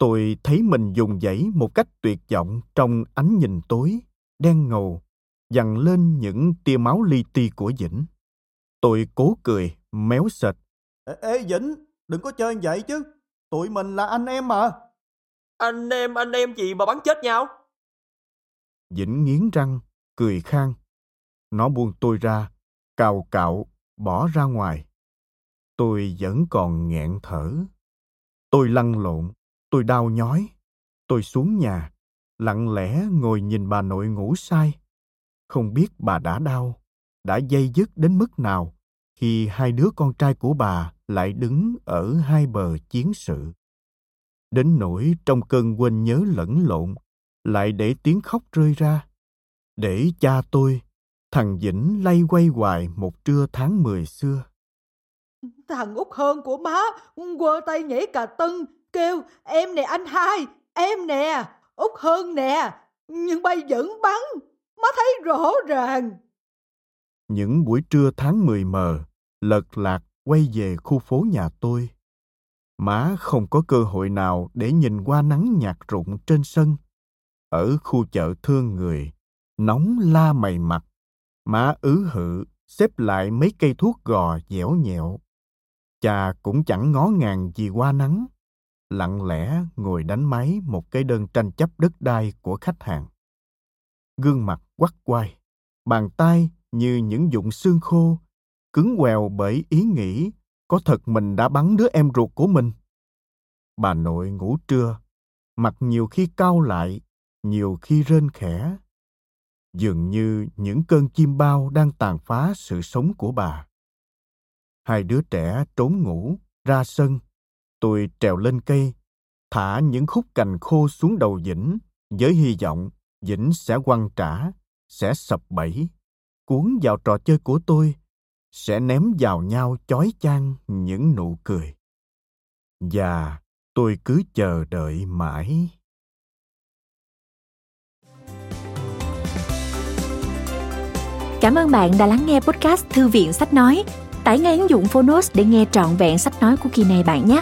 Tôi 0.02 0.38
thấy 0.44 0.62
mình 0.64 0.94
dùng 0.94 1.20
dãy 1.22 1.50
một 1.56 1.76
cách 1.76 1.88
tuyệt 2.02 2.20
vọng 2.32 2.62
trong 2.76 3.04
ánh 3.16 3.40
nhìn 3.40 3.62
tối, 3.70 4.00
đen 4.40 4.70
ngầu, 4.70 5.02
dằn 5.50 5.78
lên 5.78 6.20
những 6.20 6.54
tia 6.64 6.78
máu 6.78 7.04
li 7.04 7.24
ti 7.34 7.50
của 7.56 7.72
Vĩnh. 7.80 8.06
Tôi 8.80 9.08
cố 9.16 9.38
cười, 9.44 9.78
méo 9.92 10.30
sệt. 10.30 10.56
Ê, 11.06 11.14
ê 11.22 11.44
Vĩnh, 11.44 11.76
đừng 12.08 12.22
có 12.22 12.32
chơi 12.32 12.56
vậy 12.64 12.82
chứ. 12.82 13.04
Tụi 13.50 13.70
mình 13.70 13.96
là 13.96 14.06
anh 14.06 14.26
em 14.26 14.48
mà. 14.48 14.72
Anh 15.58 15.90
em, 15.90 16.14
anh 16.14 16.32
em 16.32 16.56
gì 16.56 16.74
mà 16.74 16.86
bắn 16.86 16.98
chết 17.04 17.18
nhau? 17.24 17.48
Vĩnh 18.90 19.24
nghiến 19.24 19.50
răng, 19.50 19.80
cười 20.16 20.42
khang. 20.42 20.74
Nó 21.52 21.70
buông 21.70 21.94
tôi 22.00 22.18
ra, 22.18 22.52
cào 22.98 23.28
cạo, 23.32 23.66
bỏ 23.98 24.28
ra 24.34 24.44
ngoài. 24.44 24.86
Tôi 25.78 26.16
vẫn 26.20 26.46
còn 26.50 26.88
nghẹn 26.88 27.20
thở. 27.24 27.54
Tôi 28.50 28.70
lăn 28.70 29.00
lộn, 29.00 29.32
tôi 29.72 29.84
đau 29.84 30.10
nhói. 30.10 30.50
Tôi 31.08 31.24
xuống 31.24 31.60
nhà, 31.60 31.92
lặng 32.38 32.74
lẽ 32.74 33.06
ngồi 33.12 33.42
nhìn 33.42 33.70
bà 33.70 33.82
nội 33.82 34.08
ngủ 34.08 34.36
say. 34.36 34.80
Không 35.48 35.74
biết 35.74 35.88
bà 36.00 36.20
đã 36.20 36.40
đau, 36.40 36.82
đã 37.24 37.38
dây 37.38 37.72
dứt 37.76 37.90
đến 37.96 38.18
mức 38.18 38.40
nào 38.40 38.76
khi 39.16 39.48
hai 39.48 39.72
đứa 39.72 39.90
con 39.96 40.14
trai 40.14 40.34
của 40.34 40.54
bà 40.54 40.94
lại 41.08 41.34
đứng 41.34 41.76
ở 41.86 42.20
hai 42.20 42.48
bờ 42.48 42.78
chiến 42.90 43.14
sự. 43.14 43.52
Đến 44.52 44.80
nỗi 44.80 45.16
trong 45.26 45.42
cơn 45.42 45.82
quên 45.82 46.04
nhớ 46.04 46.24
lẫn 46.28 46.68
lộn, 46.68 46.96
lại 47.44 47.72
để 47.72 47.96
tiếng 48.04 48.22
khóc 48.22 48.44
rơi 48.52 48.74
ra. 48.78 49.08
Để 49.76 50.12
cha 50.20 50.42
tôi, 50.52 50.82
thằng 51.32 51.60
Vĩnh 51.60 52.04
lay 52.04 52.22
quay 52.30 52.48
hoài 52.48 52.90
một 52.96 53.26
trưa 53.26 53.46
tháng 53.54 53.84
10 53.84 54.06
xưa. 54.06 54.44
Thằng 55.68 55.96
út 55.96 56.08
hơn 56.12 56.42
của 56.42 56.58
má 56.58 56.80
quơ 57.40 57.62
tay 57.66 57.84
nhảy 57.84 58.08
cà 58.14 58.26
tưng 58.26 58.66
kêu 58.93 59.21
em 59.43 59.75
nè 59.75 59.82
anh 59.82 60.06
hai 60.06 60.47
em 60.73 61.08
nè 61.08 61.43
út 61.75 61.91
hơn 61.95 62.36
nè 62.36 62.71
nhưng 63.08 63.41
bay 63.41 63.58
vẫn 63.69 63.99
bắn 64.04 64.21
má 64.82 64.88
thấy 64.95 65.19
rõ 65.23 65.51
ràng 65.67 66.12
Những 67.27 67.65
buổi 67.65 67.82
trưa 67.89 68.12
tháng 68.17 68.45
10 68.45 68.65
mờ, 68.65 68.99
lật 69.41 69.77
lạc 69.77 70.04
quay 70.23 70.49
về 70.54 70.75
khu 70.77 70.99
phố 70.99 71.25
nhà 71.32 71.49
tôi. 71.60 71.89
Má 72.77 73.15
không 73.19 73.47
có 73.47 73.63
cơ 73.67 73.84
hội 73.84 74.10
nào 74.10 74.49
để 74.54 74.71
nhìn 74.71 75.04
qua 75.04 75.21
nắng 75.21 75.58
nhạt 75.60 75.77
rụng 75.88 76.17
trên 76.25 76.43
sân. 76.43 76.75
Ở 77.49 77.77
khu 77.77 78.06
chợ 78.12 78.34
thương 78.43 78.75
người, 78.75 79.12
nóng 79.58 79.99
la 79.99 80.34
mày 80.34 80.60
mặt, 80.60 80.86
má 81.45 81.73
ứ 81.82 82.10
hự 82.12 82.43
xếp 82.67 82.99
lại 82.99 83.32
mấy 83.32 83.54
cây 83.60 83.75
thuốc 83.77 84.04
gò 84.04 84.39
dẻo 84.49 84.71
nhẹo. 84.71 85.19
Cha 86.01 86.34
cũng 86.43 86.63
chẳng 86.63 86.91
ngó 86.91 87.08
ngàng 87.08 87.51
gì 87.56 87.69
qua 87.69 87.91
nắng, 87.91 88.25
lặng 88.91 89.25
lẽ 89.25 89.65
ngồi 89.75 90.04
đánh 90.04 90.23
máy 90.23 90.60
một 90.63 90.91
cái 90.91 91.04
đơn 91.04 91.27
tranh 91.27 91.51
chấp 91.51 91.69
đất 91.77 91.91
đai 91.99 92.34
của 92.41 92.58
khách 92.62 92.84
hàng. 92.84 93.08
Gương 94.17 94.45
mặt 94.45 94.62
quắt 94.75 94.93
quai, 95.04 95.38
bàn 95.86 96.10
tay 96.17 96.49
như 96.71 96.95
những 96.95 97.32
dụng 97.32 97.51
xương 97.51 97.80
khô, 97.80 98.17
cứng 98.73 98.95
quèo 98.97 99.30
bởi 99.30 99.65
ý 99.69 99.84
nghĩ 99.84 100.32
có 100.67 100.80
thật 100.86 101.08
mình 101.08 101.36
đã 101.36 101.49
bắn 101.49 101.77
đứa 101.77 101.88
em 101.93 102.10
ruột 102.15 102.30
của 102.36 102.47
mình. 102.47 102.71
Bà 103.77 103.93
nội 103.93 104.32
ngủ 104.32 104.58
trưa, 104.67 104.99
mặt 105.56 105.75
nhiều 105.80 106.08
khi 106.08 106.27
cau 106.38 106.62
lại, 106.62 107.01
nhiều 107.43 107.77
khi 107.82 108.04
rên 108.04 108.32
khẽ. 108.32 108.77
Dường 109.73 110.10
như 110.10 110.47
những 110.56 110.84
cơn 110.84 111.10
chim 111.10 111.38
bao 111.38 111.69
đang 111.69 111.91
tàn 111.91 112.19
phá 112.19 112.54
sự 112.56 112.82
sống 112.82 113.13
của 113.13 113.32
bà. 113.32 113.67
Hai 114.84 115.04
đứa 115.04 115.21
trẻ 115.21 115.65
trốn 115.75 116.04
ngủ, 116.04 116.38
ra 116.65 116.84
sân. 116.84 117.19
Tôi 117.82 118.10
trèo 118.20 118.38
lên 118.38 118.62
cây, 118.62 118.94
thả 119.52 119.80
những 119.80 120.08
khúc 120.08 120.26
cành 120.36 120.58
khô 120.62 120.88
xuống 120.88 121.20
đầu 121.20 121.39
Vĩnh 121.44 121.78
với 122.10 122.34
hy 122.34 122.58
vọng 122.62 122.89
Vĩnh 123.26 123.54
sẽ 123.54 123.78
quăng 123.86 124.10
trả, 124.15 124.52
sẽ 124.88 125.13
sập 125.13 125.41
bẫy, 125.50 125.89
cuốn 126.46 126.80
vào 126.82 126.98
trò 126.98 127.17
chơi 127.17 127.38
của 127.38 127.60
tôi, 127.65 127.96
sẽ 128.52 128.80
ném 128.80 129.04
vào 129.20 129.41
nhau 129.41 129.78
chói 129.88 130.13
chang 130.20 130.56
những 130.67 131.15
nụ 131.15 131.38
cười. 131.44 131.76
Và 132.80 133.39
tôi 133.74 133.98
cứ 134.06 134.22
chờ 134.34 134.65
đợi 134.65 135.06
mãi. 135.06 135.70
Cảm 141.41 141.56
ơn 141.56 141.72
bạn 141.72 141.91
đã 142.00 142.08
lắng 142.08 142.26
nghe 142.26 142.39
podcast 142.39 142.86
Thư 142.89 143.08
viện 143.08 143.34
Sách 143.34 143.54
Nói. 143.54 143.84
Tải 144.24 144.39
ngay 144.39 144.58
ứng 144.58 144.70
dụng 144.70 144.86
Phonos 144.86 145.32
để 145.34 145.46
nghe 145.46 145.65
trọn 145.72 145.96
vẹn 145.96 146.17
sách 146.17 146.41
nói 146.41 146.58
của 146.58 146.70
kỳ 146.74 146.84
này 146.84 147.04
bạn 147.04 147.28
nhé. 147.28 147.41